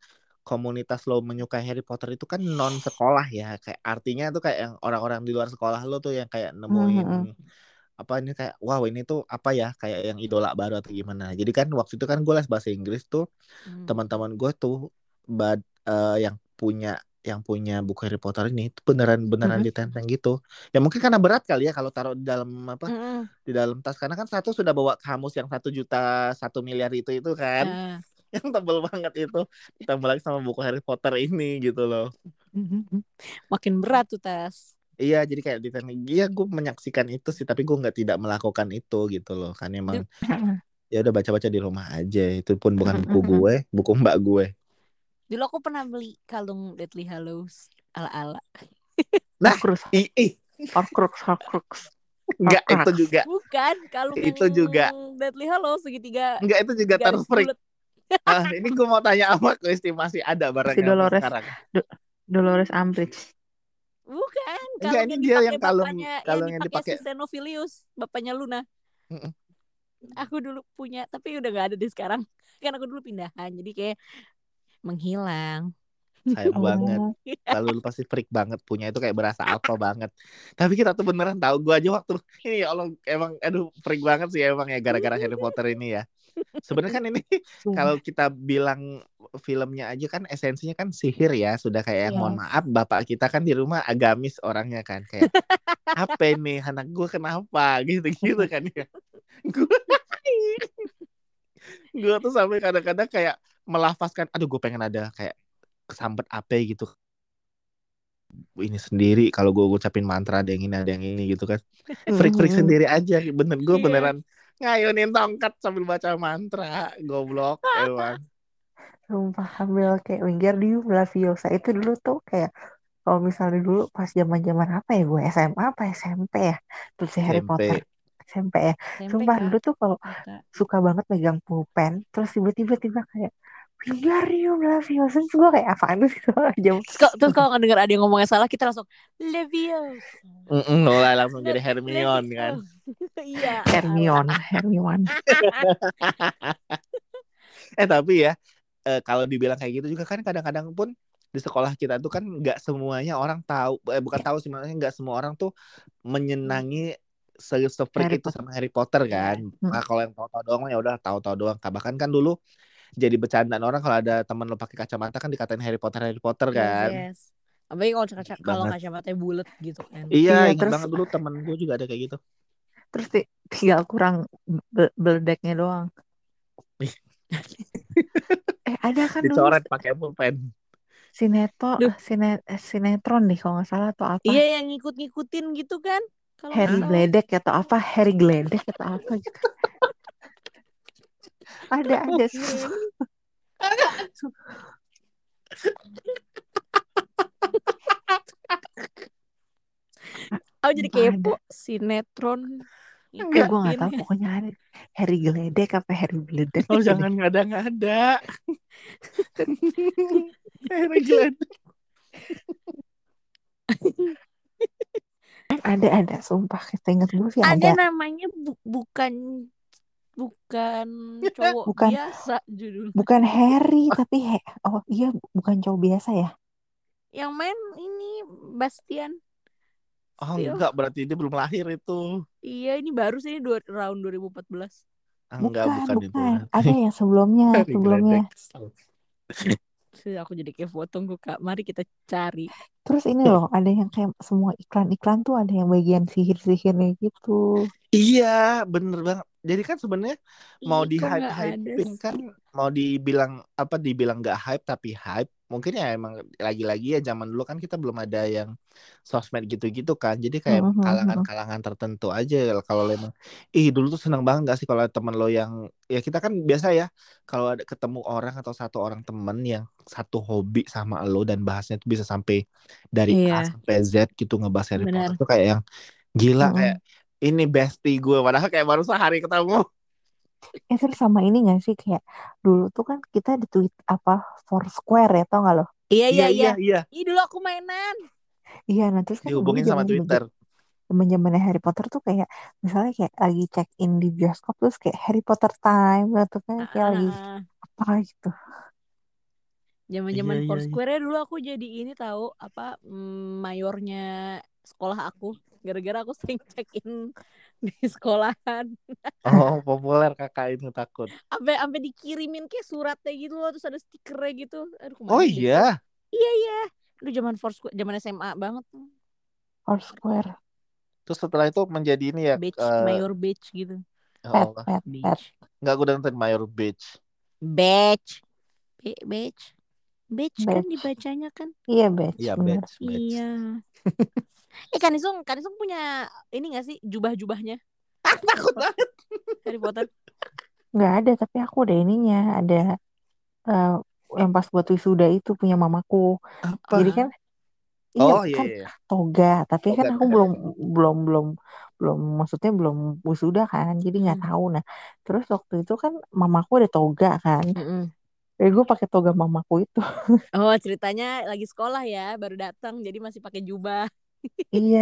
komunitas 0.50 1.00
lo 1.09 1.14
menyukai 1.28 1.62
Harry 1.69 1.83
Potter 1.88 2.09
itu 2.17 2.25
kan 2.33 2.40
non 2.59 2.75
sekolah 2.87 3.26
ya 3.38 3.45
kayak 3.64 3.81
artinya 3.93 4.25
tuh 4.35 4.40
kayak 4.45 4.59
yang 4.64 4.75
orang-orang 4.87 5.21
di 5.26 5.33
luar 5.37 5.49
sekolah 5.55 5.81
lo 5.90 5.97
tuh 6.05 6.12
yang 6.19 6.28
kayak 6.35 6.50
nemuin 6.61 7.07
Mhm. 7.28 7.33
apa 8.00 8.12
ini 8.23 8.31
kayak 8.38 8.55
wow 8.62 8.83
ini 8.90 9.00
tuh 9.11 9.19
apa 9.37 9.50
ya 9.61 9.69
kayak 9.81 10.00
yang 10.14 10.19
idola 10.25 10.49
baru 10.61 10.75
atau 10.81 10.90
gimana 10.95 11.25
jadi 11.40 11.50
kan 11.59 11.67
waktu 11.78 11.93
itu 11.99 12.07
kan 12.11 12.19
gue 12.26 12.35
les 12.38 12.47
bahasa 12.52 12.69
Inggris 12.71 13.02
tuh 13.12 13.25
Hmm. 13.67 13.85
teman-teman 13.88 14.33
gue 14.40 14.50
tuh 14.62 14.75
bad 15.38 15.61
eh, 15.90 16.17
yang 16.25 16.37
punya 16.61 16.88
yang 17.26 17.40
punya 17.49 17.73
buku 17.87 18.00
Harry 18.07 18.21
Potter 18.25 18.45
ini 18.55 18.71
beneran 18.88 19.21
beneran 19.33 19.61
Mhm. 19.61 19.67
ditenteng 19.69 20.05
gitu 20.09 20.40
ya 20.73 20.78
mungkin 20.85 21.00
karena 21.05 21.19
berat 21.25 21.43
kali 21.50 21.69
ya 21.69 21.73
kalau 21.76 21.90
taruh 21.97 22.14
di 22.17 22.25
dalam 22.25 22.49
apa 22.71 22.87
Mm-mm. 22.88 23.28
di 23.47 23.52
dalam 23.59 23.76
tas 23.85 23.97
karena 24.00 24.14
kan 24.21 24.28
satu 24.31 24.50
sudah 24.59 24.73
bawa 24.78 24.95
kamus 25.05 25.35
yang 25.40 25.49
satu 25.50 25.69
juta 25.75 26.33
satu 26.40 26.59
miliar 26.64 26.93
itu 26.95 27.11
itu 27.19 27.31
kan 27.37 27.67
Ah. 27.67 27.99
yang 28.37 28.49
tebel 28.52 28.78
banget 28.85 29.12
itu. 29.28 29.40
Ditambah 29.80 30.06
lagi 30.08 30.20
sama 30.20 30.40
buku 30.44 30.61
Harry 30.61 30.82
Potter 30.85 31.14
ini 31.16 31.58
gitu 31.62 31.88
loh. 31.88 32.12
Makin 33.52 33.80
berat 33.80 34.08
tuh 34.11 34.20
tas. 34.20 34.75
iya 34.99 35.23
jadi 35.23 35.38
kayak 35.38 35.58
ditenteng 35.62 35.94
iya 36.11 36.26
gue 36.26 36.42
menyaksikan 36.42 37.06
itu 37.06 37.30
sih 37.30 37.47
tapi 37.47 37.62
gue 37.62 37.70
nggak 37.70 38.02
tidak 38.02 38.18
melakukan 38.18 38.66
itu 38.75 39.06
gitu 39.08 39.32
loh. 39.38 39.54
Kan 39.54 39.73
emang 39.78 40.02
ya 40.92 41.06
udah 41.06 41.12
baca-baca 41.14 41.47
di 41.47 41.61
rumah 41.62 41.87
aja. 41.94 42.25
Itu 42.35 42.58
pun 42.58 42.75
bukan 42.75 43.06
buku 43.06 43.20
gue 43.23 43.54
buku 43.70 43.90
mbak 43.94 44.16
gue. 44.18 44.47
Dulu 45.28 45.42
aku 45.44 45.58
pernah 45.61 45.85
beli 45.85 46.18
kalung 46.26 46.75
Deathly 46.75 47.04
Hallows 47.06 47.68
ala-ala. 47.92 48.40
Nah, 49.38 49.54
Horcrux, 49.54 49.87
ih, 49.94 50.11
ih. 50.18 50.35
Horcrux, 50.75 51.23
Horcrux. 51.23 51.94
enggak 52.42 52.64
itu 52.66 52.90
juga. 53.06 53.20
Bukan 53.23 53.76
kalung 53.92 54.16
Itu 54.18 54.50
juga. 54.50 54.90
Deathly 55.18 55.47
Hallows 55.47 55.82
segitiga 55.87 56.42
enggak 56.42 56.58
itu 56.66 56.73
juga 56.87 56.94
garis 56.99 57.23
terfreak 58.09 58.23
bulat. 58.25 58.41
ah, 58.41 58.45
ini 58.57 58.69
gue 58.73 58.87
mau 58.88 59.00
tanya 59.05 59.27
apa 59.37 59.50
ke 59.61 59.67
estimasi 59.71 60.19
ada 60.25 60.47
barangnya 60.49 60.81
sampai 60.97 60.97
Dolores. 60.97 61.21
sekarang 61.21 61.45
Dolores 62.29 62.71
Umbridge. 62.73 63.19
Bukan, 64.09 64.67
Enggak, 64.81 65.03
ini 65.05 65.12
yang 65.12 65.21
dia 65.21 65.29
dipakai 65.29 65.47
yang 65.49 65.61
kalung- 65.61 65.85
bapaknya, 65.85 66.12
kalung 66.25 66.49
yang 66.49 66.55
yang 66.57 66.65
dipakai 66.65 66.93
dipakai. 66.93 66.95
si 66.97 67.05
Xenophilius, 67.05 67.73
bapaknya 67.93 68.33
Luna. 68.33 68.61
Aku 70.17 70.37
dulu 70.41 70.61
punya, 70.79 71.05
tapi 71.12 71.37
udah 71.37 71.50
gak 71.53 71.67
ada 71.73 71.77
deh 71.77 71.91
sekarang. 71.93 72.21
Kan 72.62 72.73
aku 72.75 72.87
dulu 72.88 73.00
pindahan, 73.05 73.50
jadi 73.53 73.71
kayak 73.77 73.97
menghilang. 74.81 75.75
sayang 76.29 76.61
banget 76.69 77.00
Oh, 77.00 77.12
lalu 77.49 77.69
lu 77.77 77.81
pasti 77.81 78.05
freak 78.05 78.29
banget 78.29 78.61
punya 78.69 78.93
itu 78.93 79.00
kayak 79.00 79.17
berasa 79.17 79.41
apa 79.49 79.73
banget 79.81 80.12
tapi 80.53 80.77
kita 80.77 80.93
tuh 80.93 81.00
beneran 81.00 81.41
tahu 81.41 81.57
gue 81.65 81.73
aja 81.73 81.88
waktu 81.97 82.21
ini 82.45 82.61
ya 82.61 82.67
Allah 82.77 82.93
emang 83.09 83.33
aduh 83.41 83.73
freak 83.81 84.05
banget 84.05 84.29
sih 84.37 84.45
emang 84.45 84.69
ya 84.69 84.77
gara-gara 84.85 85.17
Harry 85.17 85.38
Potter 85.41 85.73
ini 85.73 85.97
ya 85.97 86.03
sebenarnya 86.61 86.95
kan 86.99 87.04
ini 87.07 87.21
sumpah. 87.61 87.75
kalau 87.76 87.95
kita 87.99 88.25
bilang 88.28 89.02
filmnya 89.40 89.90
aja 89.92 90.07
kan 90.09 90.23
esensinya 90.26 90.75
kan 90.75 90.88
sihir 90.90 91.33
ya 91.35 91.57
sudah 91.57 91.83
kayak 91.83 92.12
Iya. 92.12 92.18
mohon 92.18 92.38
maaf 92.38 92.64
bapak 92.64 93.04
kita 93.07 93.26
kan 93.28 93.42
di 93.42 93.52
rumah 93.52 93.83
agamis 93.85 94.38
orangnya 94.42 94.80
kan 94.83 95.04
kayak 95.04 95.30
apa 95.92 96.26
nih 96.45 96.61
anak 96.62 96.87
gue 96.90 97.09
kenapa 97.09 97.80
gitu 97.85 98.09
gitu 98.11 98.45
kan 98.47 98.62
ya 98.68 98.85
gue 99.54 99.78
gue 101.95 102.14
tuh 102.21 102.33
sampai 102.33 102.59
kadang-kadang 102.61 103.09
kayak 103.09 103.37
melafazkan 103.64 104.26
aduh 104.33 104.49
gue 104.49 104.61
pengen 104.61 104.80
ada 104.80 105.12
kayak 105.12 105.37
kesambet 105.88 106.25
apa 106.28 106.57
gitu 106.62 106.85
ini 108.59 108.76
sendiri 108.76 109.30
kalau 109.33 109.54
gue 109.57 109.64
ngucapin 109.64 110.04
mantra 110.04 110.45
ada 110.45 110.50
yang 110.52 110.68
ini 110.68 110.75
ada 110.76 110.90
yang 110.92 111.00
ini 111.02 111.33
gitu 111.33 111.49
kan 111.49 111.61
freak 112.12 112.35
freak 112.37 112.52
Mhm. 112.52 112.61
sendiri 112.61 112.85
aja 112.85 113.23
bener 113.25 113.59
gue 113.59 113.76
Iya. 113.78 113.85
beneran 113.88 114.16
ngayunin 114.62 115.11
tongkat 115.15 115.53
sambil 115.62 115.85
baca 115.87 116.15
mantra 116.19 116.93
goblok 117.03 117.59
emang. 117.85 118.19
Sumpah 119.09 119.49
ambil 119.65 119.97
kayak 120.05 120.21
Wingardium 120.27 120.85
Leviosa 120.85 121.49
itu 121.49 121.73
dulu 121.73 121.97
tuh 121.97 122.19
kayak 122.29 122.53
kalau 123.00 123.25
misalnya 123.25 123.65
dulu 123.65 123.88
pas 123.88 124.11
zaman 124.12 124.45
zaman 124.45 124.69
apa 124.79 124.91
ya 124.93 125.03
gue 125.09 125.21
SMA 125.33 125.62
apa 125.73 125.83
SMP 125.97 126.35
ya? 126.53 126.57
Terus 126.99 127.11
si 127.15 127.21
Harry 127.25 127.41
SMP. 127.41 127.49
Potter. 127.49 127.81
SMP 128.29 128.55
ya. 128.69 128.75
Tempe, 129.00 129.09
sumpah 129.09 129.37
Kak. 129.41 129.43
dulu 129.49 129.57
tuh 129.65 129.75
kalau 129.81 129.97
suka. 130.53 130.77
banget 130.85 131.05
megang 131.09 131.38
pulpen 131.41 132.05
terus 132.12 132.29
tiba-tiba 132.37 132.77
tiba 132.77 133.00
kayak 133.09 133.33
Wingardium 133.87 134.58
Leviosa 134.58 135.23
terus 135.23 135.30
gue 135.30 135.50
kayak 135.54 135.68
apaan 135.78 136.02
sih? 136.11 136.18
Jam 136.64 136.82
Terus 136.82 136.99
kalau, 136.99 137.14
terus 137.14 137.32
kalau 137.32 137.49
nggak 137.54 137.62
dengar 137.62 137.78
ada 137.87 137.90
yang 137.94 138.02
ngomongnya 138.02 138.28
salah, 138.28 138.50
kita 138.50 138.66
langsung 138.66 138.87
Leviosa. 139.23 140.02
Mm-mm, 140.50 140.78
mulai 140.82 141.14
langsung 141.14 141.44
jadi 141.47 141.61
Hermione 141.62 142.28
kan? 142.35 142.54
Iya. 143.18 143.61
Hermione 143.68 144.32
Hermione. 144.50 145.04
Eh 147.76 147.87
tapi 147.87 148.25
ya 148.25 148.32
eh, 148.88 149.00
kalau 149.04 149.28
dibilang 149.28 149.58
kayak 149.61 149.82
gitu 149.82 149.87
juga 149.92 150.08
kan 150.08 150.25
kadang-kadang 150.25 150.73
pun 150.73 150.97
di 151.28 151.40
sekolah 151.44 151.76
kita 151.76 152.00
tuh 152.00 152.08
kan 152.08 152.25
nggak 152.25 152.56
semuanya 152.64 153.20
orang 153.20 153.44
tahu 153.44 153.76
eh 153.92 154.00
bukan 154.00 154.20
tahu 154.25 154.40
sih 154.40 154.49
maksudnya 154.49 154.76
nggak 154.80 154.94
semua 154.97 155.20
orang 155.20 155.37
tuh 155.37 155.52
menyenangi 156.00 156.97
se 157.37 157.54
sefreak 157.68 158.18
itu 158.18 158.28
sama 158.32 158.50
Harry 158.56 158.73
Potter 158.73 159.04
kan? 159.06 159.38
Hmm. 159.38 159.70
nah, 159.70 159.82
kalau 159.85 160.00
yang 160.02 160.12
tahu-tahu 160.16 160.42
doang 160.42 160.62
ya 160.73 160.78
udah 160.80 160.94
tahu-tahu 160.99 161.35
doang. 161.38 161.56
Bahkan 161.61 161.94
kan 162.00 162.11
dulu 162.11 162.35
jadi 162.95 163.16
bercandaan 163.16 163.61
orang 163.61 163.80
kalau 163.80 163.97
ada 163.99 164.23
teman 164.23 164.47
lo 164.47 164.54
pakai 164.54 164.76
kacamata 164.78 165.16
kan 165.16 165.28
dikatain 165.28 165.61
Harry 165.61 165.76
Potter 165.76 166.00
Harry 166.00 166.16
Potter 166.18 166.49
kan 166.50 166.88
Yes, 166.88 166.95
yes. 166.95 167.18
Apalagi 167.68 167.92
kalau 167.92 168.07
kaca 168.09 168.35
kalau 168.40 168.64
kacamatanya 168.64 169.16
bulat 169.16 169.49
gitu 169.61 169.80
kan. 169.85 170.09
iya 170.09 170.49
Iya, 170.49 170.57
ingat 170.57 170.61
terus- 170.62 170.73
banget 170.73 170.88
dulu 170.88 171.04
temen 171.04 171.33
gue 171.42 171.57
juga 171.59 171.73
ada 171.76 171.85
kayak 171.85 172.00
gitu 172.07 172.16
terus 172.88 173.07
ti- 173.12 173.28
tinggal 173.47 173.85
kurang 173.85 174.25
be- 174.73 174.95
beledeknya 174.97 175.52
doang 175.52 175.87
eh 178.64 178.76
ada 178.80 179.02
kan 179.04 179.21
dulu 179.21 179.37
dicoret 179.37 179.64
pakai 179.66 179.92
pulpen 179.92 180.52
sinetron 181.12 181.76
Duh. 181.76 181.95
sine, 181.99 182.40
eh, 182.40 182.57
sinetron 182.57 183.26
deh 183.26 183.37
kalau 183.37 183.61
nggak 183.61 183.68
salah 183.68 183.90
atau 183.90 184.07
apa 184.07 184.23
Iya 184.25 184.61
yang 184.61 184.71
ngikut-ngikutin 184.71 185.45
gitu 185.57 185.83
kan. 185.83 185.99
Kalau 186.38 186.54
Harry. 186.54 186.78
Gledek 186.78 187.35
atau 187.35 187.50
apa 187.50 187.75
Harry 187.76 188.14
Gledek 188.14 188.62
atau 188.71 188.87
apa 188.95 189.18
gitu 189.18 189.35
ada 191.69 191.97
ada. 192.05 192.26
Aku 200.62 200.72
jadi 200.75 200.90
Sumpah 200.90 201.14
kepo 201.14 201.33
sinetron. 201.49 202.40
eh 203.09 203.25
gue 203.25 203.40
nggak 203.40 203.49
tahu 203.49 203.88
ngikutin. 203.88 203.99
pokoknya 203.99 204.29
ada 204.31 204.51
Harry 204.94 205.18
Gledek 205.25 205.70
apa 205.75 205.92
Harry 205.96 206.20
Gledek 206.22 206.64
oh 206.68 206.77
gitu 206.77 206.85
deh. 206.85 206.87
jangan 206.92 207.11
ngada-ngada 207.16 208.20
Harry 210.70 211.01
Glenn 211.03 211.35
ada 215.64 215.88
ada 215.88 216.16
sumpah 216.20 216.61
kita 216.62 216.92
inget 216.92 217.11
gue 217.11 217.29
sih 217.33 217.40
Ada 217.40 217.57
ada 217.57 217.88
namanya 217.88 218.29
bu- 218.31 218.61
bukan 218.62 219.12
bukan 220.18 220.88
cowok 221.38 221.64
Bukan. 221.70 221.90
biasa 221.94 222.35
judul. 222.50 222.87
bukan 222.98 223.22
Harry 223.22 223.85
tapi 223.94 224.16
he 224.28 224.38
oh 224.66 224.83
iya 224.90 225.09
bukan 225.37 225.57
cowok 225.62 225.81
biasa 225.87 226.11
ya 226.22 226.28
Yang 227.09 227.33
main 227.40 227.59
ini 227.81 228.11
Bastian. 228.61 229.12
Oh 230.18 230.35
Steel. 230.35 230.52
enggak 230.59 230.72
berarti 230.74 231.00
dia 231.07 231.16
belum 231.16 231.31
lahir 231.31 231.64
itu. 231.70 232.26
Iya 232.42 232.72
ini 232.83 232.90
baru 232.90 233.16
sih 233.22 233.38
ini 233.38 233.40
dua, 233.40 233.59
round 233.70 233.98
2014. 234.02 234.83
Ah, 235.31 235.38
bukan 235.38 235.48
enggak 235.48 235.64
bukan, 235.78 235.96
itu. 236.02 236.11
bukan 236.11 236.35
ada 236.50 236.72
yang 236.74 236.92
sebelumnya 236.98 237.46
sebelumnya 237.72 238.18
Aku 240.22 240.33
jadi 240.35 240.50
kepo 240.54 240.87
tunggu 240.87 241.14
kak. 241.18 241.38
Mari 241.42 241.62
kita 241.66 241.83
cari. 242.07 242.46
terus 242.87 243.04
ini 243.04 243.22
loh 243.28 243.52
ada 243.52 243.68
yang 243.68 243.88
kayak 243.92 244.16
semua 244.24 244.57
iklan-iklan 244.57 245.20
tuh 245.20 245.37
ada 245.37 245.52
yang 245.52 245.68
bagian 245.68 246.04
sihir-sihirnya 246.09 246.96
gitu 247.04 247.68
Iya, 247.88 248.26
bener 248.72 248.98
banget. 249.00 249.26
Jadi 249.48 249.62
kan 249.68 249.76
sebenarnya 249.82 250.16
mau 250.70 250.82
Ih, 250.82 250.88
di 250.92 250.96
hype 251.02 251.28
sih? 251.38 251.54
kan 252.02 252.14
mau 252.56 252.68
dibilang 252.78 253.32
apa 253.61 253.76
dibilang 253.87 254.16
nggak 254.22 254.38
hype 254.44 254.62
tapi 254.70 254.88
hype 255.04 255.30
mungkin 255.52 255.72
ya 255.80 255.84
emang 255.96 256.12
lagi-lagi 256.46 256.87
ya 256.96 257.00
zaman 257.08 257.26
dulu 257.32 257.42
kan 257.50 257.56
kita 257.64 257.74
belum 257.82 257.96
ada 258.04 258.18
yang 258.37 258.50
sosmed 259.11 259.44
gitu-gitu 259.52 259.92
kan 260.02 260.16
jadi 260.24 260.37
kayak 260.44 260.62
Mhm, 260.62 260.82
mhm. 260.82 260.84
kalangan-kalangan 260.84 261.61
tertentu 261.66 262.06
aja 262.18 262.37
kalau 262.68 262.82
emang 262.96 263.12
ih 263.56 263.66
dulu 263.74 263.87
tuh 263.94 264.00
seneng 264.04 264.22
banget 264.26 264.40
gak 264.52 264.56
sih 264.61 264.66
kalau 264.70 264.82
temen 264.96 265.14
lo 265.20 265.26
yang 265.38 265.52
ya 265.92 265.98
kita 266.06 266.18
kan 266.24 266.32
biasa 266.48 266.68
ya 266.78 266.87
kalau 267.28 267.46
ada 267.56 267.64
ketemu 267.70 267.98
orang 268.12 268.34
atau 268.40 268.52
satu 268.61 268.76
orang 268.87 269.00
temen 269.08 269.38
yang 269.52 269.64
satu 269.94 270.16
hobi 270.28 270.61
sama 270.74 270.96
lo 271.12 271.18
dan 271.28 271.40
bahasnya 271.48 271.76
tuh 271.82 271.88
bisa 271.92 272.04
sampai 272.12 272.37
dari 272.96 273.12
A 273.28 273.40
Iya. 273.40 273.50
sampai 273.50 273.74
Z 273.92 273.94
gitu 274.20 274.34
ngebahas 274.40 274.68
Harry. 274.76 274.87
Potter 274.92 275.12
tuh 275.20 275.26
kayak 275.30 275.44
yang 275.56 275.61
gila 276.20 276.46
Mhm. 276.46 276.56
kayak 276.58 276.76
ini 277.18 277.44
bestie 277.50 277.98
gue 277.98 278.18
padahal 278.22 278.48
kayak 278.50 278.66
baru 278.66 278.83
sehari 278.87 279.18
ketemu 279.18 279.66
terus 280.78 280.96
sama 280.96 281.20
ini 281.26 281.42
gak 281.50 281.61
sih 281.66 281.74
kayak 281.74 282.02
dulu 282.40 282.70
tuh 282.70 282.85
kan 282.87 282.98
kita 283.11 283.35
di 283.37 283.46
tweet 283.50 283.74
apa 283.90 284.22
Foursquare 284.46 285.12
ya 285.18 285.24
tau 285.26 285.42
gak 285.42 285.54
lo? 285.59 285.64
Iya 285.90 286.07
iya 286.14 286.26
iya. 286.31 286.50
iya 286.57 286.81
Ih 286.94 287.02
dulu 287.04 287.18
aku 287.18 287.38
mainan. 287.42 287.96
Iya 288.70 288.92
nah 288.94 289.02
terus 289.02 289.18
kan 289.20 289.28
dihubungin 289.35 289.66
sama 289.66 289.83
zaman- 289.83 289.88
Twitter 289.90 290.22
zaman 290.88 291.07
zamannya 291.12 291.40
Harry 291.44 291.61
Potter 291.61 291.85
tuh 291.92 292.00
kayak 292.00 292.28
misalnya 292.64 292.92
kayak 292.96 293.14
lagi 293.20 293.44
check 293.52 293.68
in 293.76 294.00
di 294.00 294.09
bioskop 294.09 294.57
terus 294.57 294.81
kayak 294.81 294.96
Harry 295.04 295.20
Potter 295.20 295.52
time 295.61 296.09
gitu 296.16 296.38
kan 296.46 296.59
kayak 296.72 296.87
lagi 296.96 297.09
Ah, 297.12 297.40
apa 297.64 297.87
gitu. 298.09 298.31
Zaman-zaman 299.88 300.37
Iya, 300.37 300.42
iya, 300.44 300.48
Foursquare 300.48 301.00
dulu 301.00 301.16
aku 301.16 301.37
jadi 301.40 301.66
ini 301.85 301.92
tahu 301.96 302.33
apa 302.37 302.76
mm, 302.85 303.40
mayornya 303.44 304.04
sekolah 304.64 305.09
aku. 305.09 305.33
Gara-gara 305.62 305.99
aku 306.07 306.12
sering 306.14 306.38
check 306.55 306.68
in 306.79 307.11
di 307.59 307.75
sekolahan. 307.87 308.66
oh 309.27 309.59
populer 309.62 310.14
kakak 310.14 310.57
itu 310.57 310.71
takut 310.71 311.11
Sampai 311.27 311.59
sampai 311.59 311.81
dikirimin 311.90 312.47
kayak 312.47 312.66
suratnya 312.66 313.12
gitu 313.12 313.35
loh 313.37 313.51
terus 313.51 313.66
ada 313.66 313.79
stikernya 313.79 314.33
gitu. 314.47 314.59
Aduh, 314.79 314.99
oh 315.09 315.23
gitu. 315.23 315.49
iya 315.49 315.83
Iya 316.09 316.31
iya. 316.40 316.59
Aduh 316.99 317.12
zaman 317.14 317.35
Foursquare, 317.38 317.75
zaman 317.77 317.94
SMA 318.01 318.31
banget. 318.35 318.64
Foursquare, 319.62 320.33
terus 321.05 321.18
setelah 321.21 321.47
itu 321.47 321.61
menjadi 321.68 322.05
ini 322.11 322.23
ya 322.33 322.37
Beach, 322.40 322.57
eh, 322.57 322.83
mayor 322.88 323.12
beach 323.12 323.53
gitu. 323.53 323.77
ya 324.25 324.31
pet, 324.33 324.47
Allah. 324.49 324.64
pet, 324.64 324.81
pet. 324.81 324.85
Beach. 324.88 325.23
nggak 325.61 325.75
gue 325.77 325.87
dengerin 325.90 326.16
Mayor 326.16 326.42
Beach 326.49 326.85
Batch. 327.38 328.23
Be- 328.83 329.05
batch. 329.07 329.55
Batch 330.09 330.40
kan 330.42 330.64
dibacanya 330.66 331.29
kan? 331.31 331.53
Iya 331.68 331.87
batch, 331.92 332.18
iya. 332.18 332.33
Beach 332.35 332.73
Beach 332.81 333.12
Iya. 333.14 333.31
eh 334.74 334.80
Kanisung, 334.82 335.16
Kanisung 335.28 335.54
punya 335.61 336.08
ini 336.34 336.46
gak 336.56 336.64
sih 336.68 336.76
jubah-jubahnya 336.92 337.56
takut 338.28 338.54
banget 338.58 338.88
Harry 339.46 339.61
Potter? 339.61 339.87
Nggak 340.74 340.92
ada 340.98 341.11
tapi 341.22 341.37
aku 341.44 341.56
ada 341.64 341.74
ininya 341.82 342.16
ada 342.38 342.54
eh, 343.50 343.68
yang 344.20 344.30
pas 344.37 344.46
buat 344.54 344.66
wisuda 344.74 345.06
itu 345.16 345.30
punya 345.40 345.56
mamaku. 345.64 345.96
apa 346.48 346.78
Jadi 346.78 346.90
kan 346.98 347.08
iya 347.98 348.14
oh 348.14 348.24
iya 348.30 348.37
kan 348.37 348.46
iya 348.54 348.66
toga 348.88 349.24
tapi 349.50 349.68
kan 349.78 349.87
Toga, 349.87 349.90
aku 349.94 350.04
bener, 350.11 350.14
belum 350.14 350.30
belum 350.76 350.96
belum 351.06 351.26
belum 351.78 351.98
maksudnya 352.20 352.50
belum 352.58 352.76
wisuda 353.11 353.40
kan 353.52 353.72
jadi 353.84 353.96
nggak 354.04 354.18
Hmm. 354.18 354.24
tahu 354.24 354.42
nah 354.54 354.62
terus 355.04 355.24
waktu 355.34 355.54
itu 355.62 355.72
kan 355.82 355.92
mamaku 356.20 356.52
ada 356.58 356.68
toga 356.76 357.06
kan 357.24 357.46
Mm-mm. 357.56 357.92
jadi 358.38 358.50
gue 358.56 358.64
pakai 358.72 358.87
toga 358.92 359.11
mamaku 359.22 359.54
itu 359.64 359.80
Oh 360.37 360.52
ceritanya 360.64 361.04
lagi 361.30 361.46
sekolah 361.52 361.82
ya, 361.94 362.00
baru 362.22 362.37
datang 362.44 362.74
jadi 362.87 362.98
masih 363.06 363.20
pakai 363.24 363.40
jubah. 363.48 363.88
Iya 364.57 364.81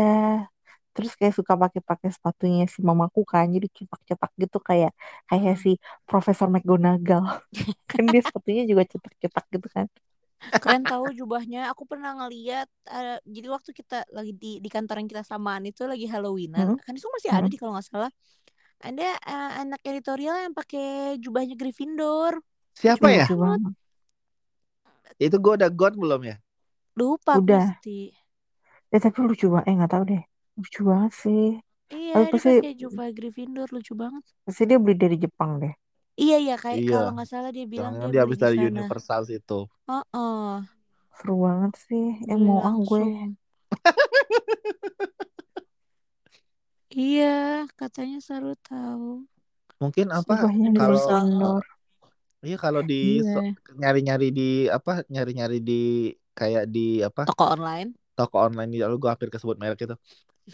terus 0.94 1.12
kayak 1.18 1.34
suka 1.38 1.54
pakai 1.62 1.80
pakai 1.90 2.08
sepatunya 2.16 2.62
si 2.74 2.78
mamaku 2.88 3.20
kan 3.32 3.46
jadi 3.54 3.66
cetak-cetak 3.76 4.30
gitu 4.42 4.56
kayak 4.68 4.90
kayak 5.28 5.54
si 5.64 5.68
Profesor 6.08 6.46
McGonagall 6.54 7.24
kan 7.90 8.02
dia 8.12 8.20
sepatunya 8.26 8.62
juga 8.70 8.82
cetak-cetak 8.92 9.44
gitu 9.54 9.68
kan 9.76 9.86
Keren 10.60 10.82
tahu 10.90 11.06
jubahnya. 11.18 11.58
Aku 11.72 11.82
pernah 11.90 12.10
ngeliat. 12.18 12.66
eh, 12.92 13.18
jadi 13.34 13.46
waktu 13.54 13.70
kita 13.78 13.94
lagi 14.16 14.32
di 14.42 14.48
di 14.64 14.68
kantor 14.74 14.94
yang 15.04 15.08
kita 15.12 15.24
samaan 15.32 15.62
itu 15.70 15.82
lagi 15.90 16.06
Halloweenan. 16.12 16.68
Hmm. 16.68 16.76
Kan 16.84 16.92
itu 16.98 17.08
masih 17.16 17.30
ada 17.36 17.46
Hmm. 17.46 17.52
di 17.52 17.56
kalau 17.60 17.72
nggak 17.76 17.86
salah. 17.92 18.10
Ada 18.86 19.04
eh, 19.30 19.50
anak 19.62 19.80
editorial 19.90 20.36
yang 20.44 20.54
pakai 20.58 20.82
jubahnya 21.24 21.54
Gryffindor. 21.60 22.34
Siapa 22.78 23.08
Lucu 23.08 23.32
ya? 23.32 23.36
Banget. 23.42 23.74
Itu 25.20 25.36
gue 25.44 25.52
udah 25.60 25.70
got 25.72 25.94
belum 25.96 26.20
ya? 26.30 26.36
Lupa 26.98 27.34
Udah. 27.38 27.46
pasti. 27.48 27.98
Ya 28.90 28.98
tapi 29.02 29.18
lucu 29.22 29.46
banget. 29.50 29.66
Eh 29.68 29.74
nggak 29.76 29.92
tahu 29.92 30.02
deh. 30.06 30.22
Lucu 30.56 30.80
banget 30.86 31.12
sih. 31.14 31.44
Iya, 31.86 32.12
Tapi 32.18 32.24
dia 32.26 32.32
pasti 32.34 32.52
pakai 32.58 32.74
jubah 32.74 33.06
Gryffindor 33.14 33.68
lucu 33.70 33.92
banget. 33.94 34.22
pasti 34.42 34.62
dia 34.66 34.78
beli 34.82 34.94
dari 34.98 35.16
Jepang 35.16 35.62
deh. 35.62 35.74
Iya 36.16 36.36
iya 36.40 36.56
kayak 36.56 36.78
Iya. 36.82 36.90
kalau 36.96 37.10
nggak 37.14 37.28
salah 37.28 37.50
dia 37.52 37.66
bilang 37.68 37.92
Jangan 37.94 38.08
dia 38.08 38.10
dia 38.10 38.10
beli 38.10 38.22
habis 38.24 38.38
di 38.38 38.42
dari 38.42 38.56
sana. 38.58 38.68
Universal 38.72 39.20
situ. 39.28 39.60
Oh, 39.86 40.04
oh. 40.10 40.50
Seru 41.14 41.34
banget 41.46 41.72
sih. 41.86 42.06
Eh 42.24 42.34
beli 42.34 42.46
mau 42.46 42.58
ah 42.60 42.74
gue. 42.74 43.00
langsung. 43.04 43.30
Iya, 46.96 47.68
katanya 47.76 48.18
seru 48.24 48.56
tahu. 48.64 49.28
Mungkin 49.76 50.08
apa? 50.08 50.48
Kalau 50.48 51.60
iya 52.40 52.56
kalau 52.56 52.80
di 52.80 53.20
so- 53.20 53.42
Iya. 53.44 53.52
nyari-nyari 53.76 54.28
di 54.32 54.50
apa? 54.72 55.04
Nyari-nyari 55.04 55.58
di 55.60 55.82
kayak 56.32 56.64
di 56.72 57.04
apa? 57.04 57.28
Toko 57.28 57.52
online. 57.52 57.92
Toko 58.16 58.36
online 58.46 58.70
di 58.74 58.78
lalu 58.80 58.96
gue 59.02 59.10
hampir 59.12 59.28
kesebut 59.28 59.56
merek 59.60 59.84
itu. 59.84 59.96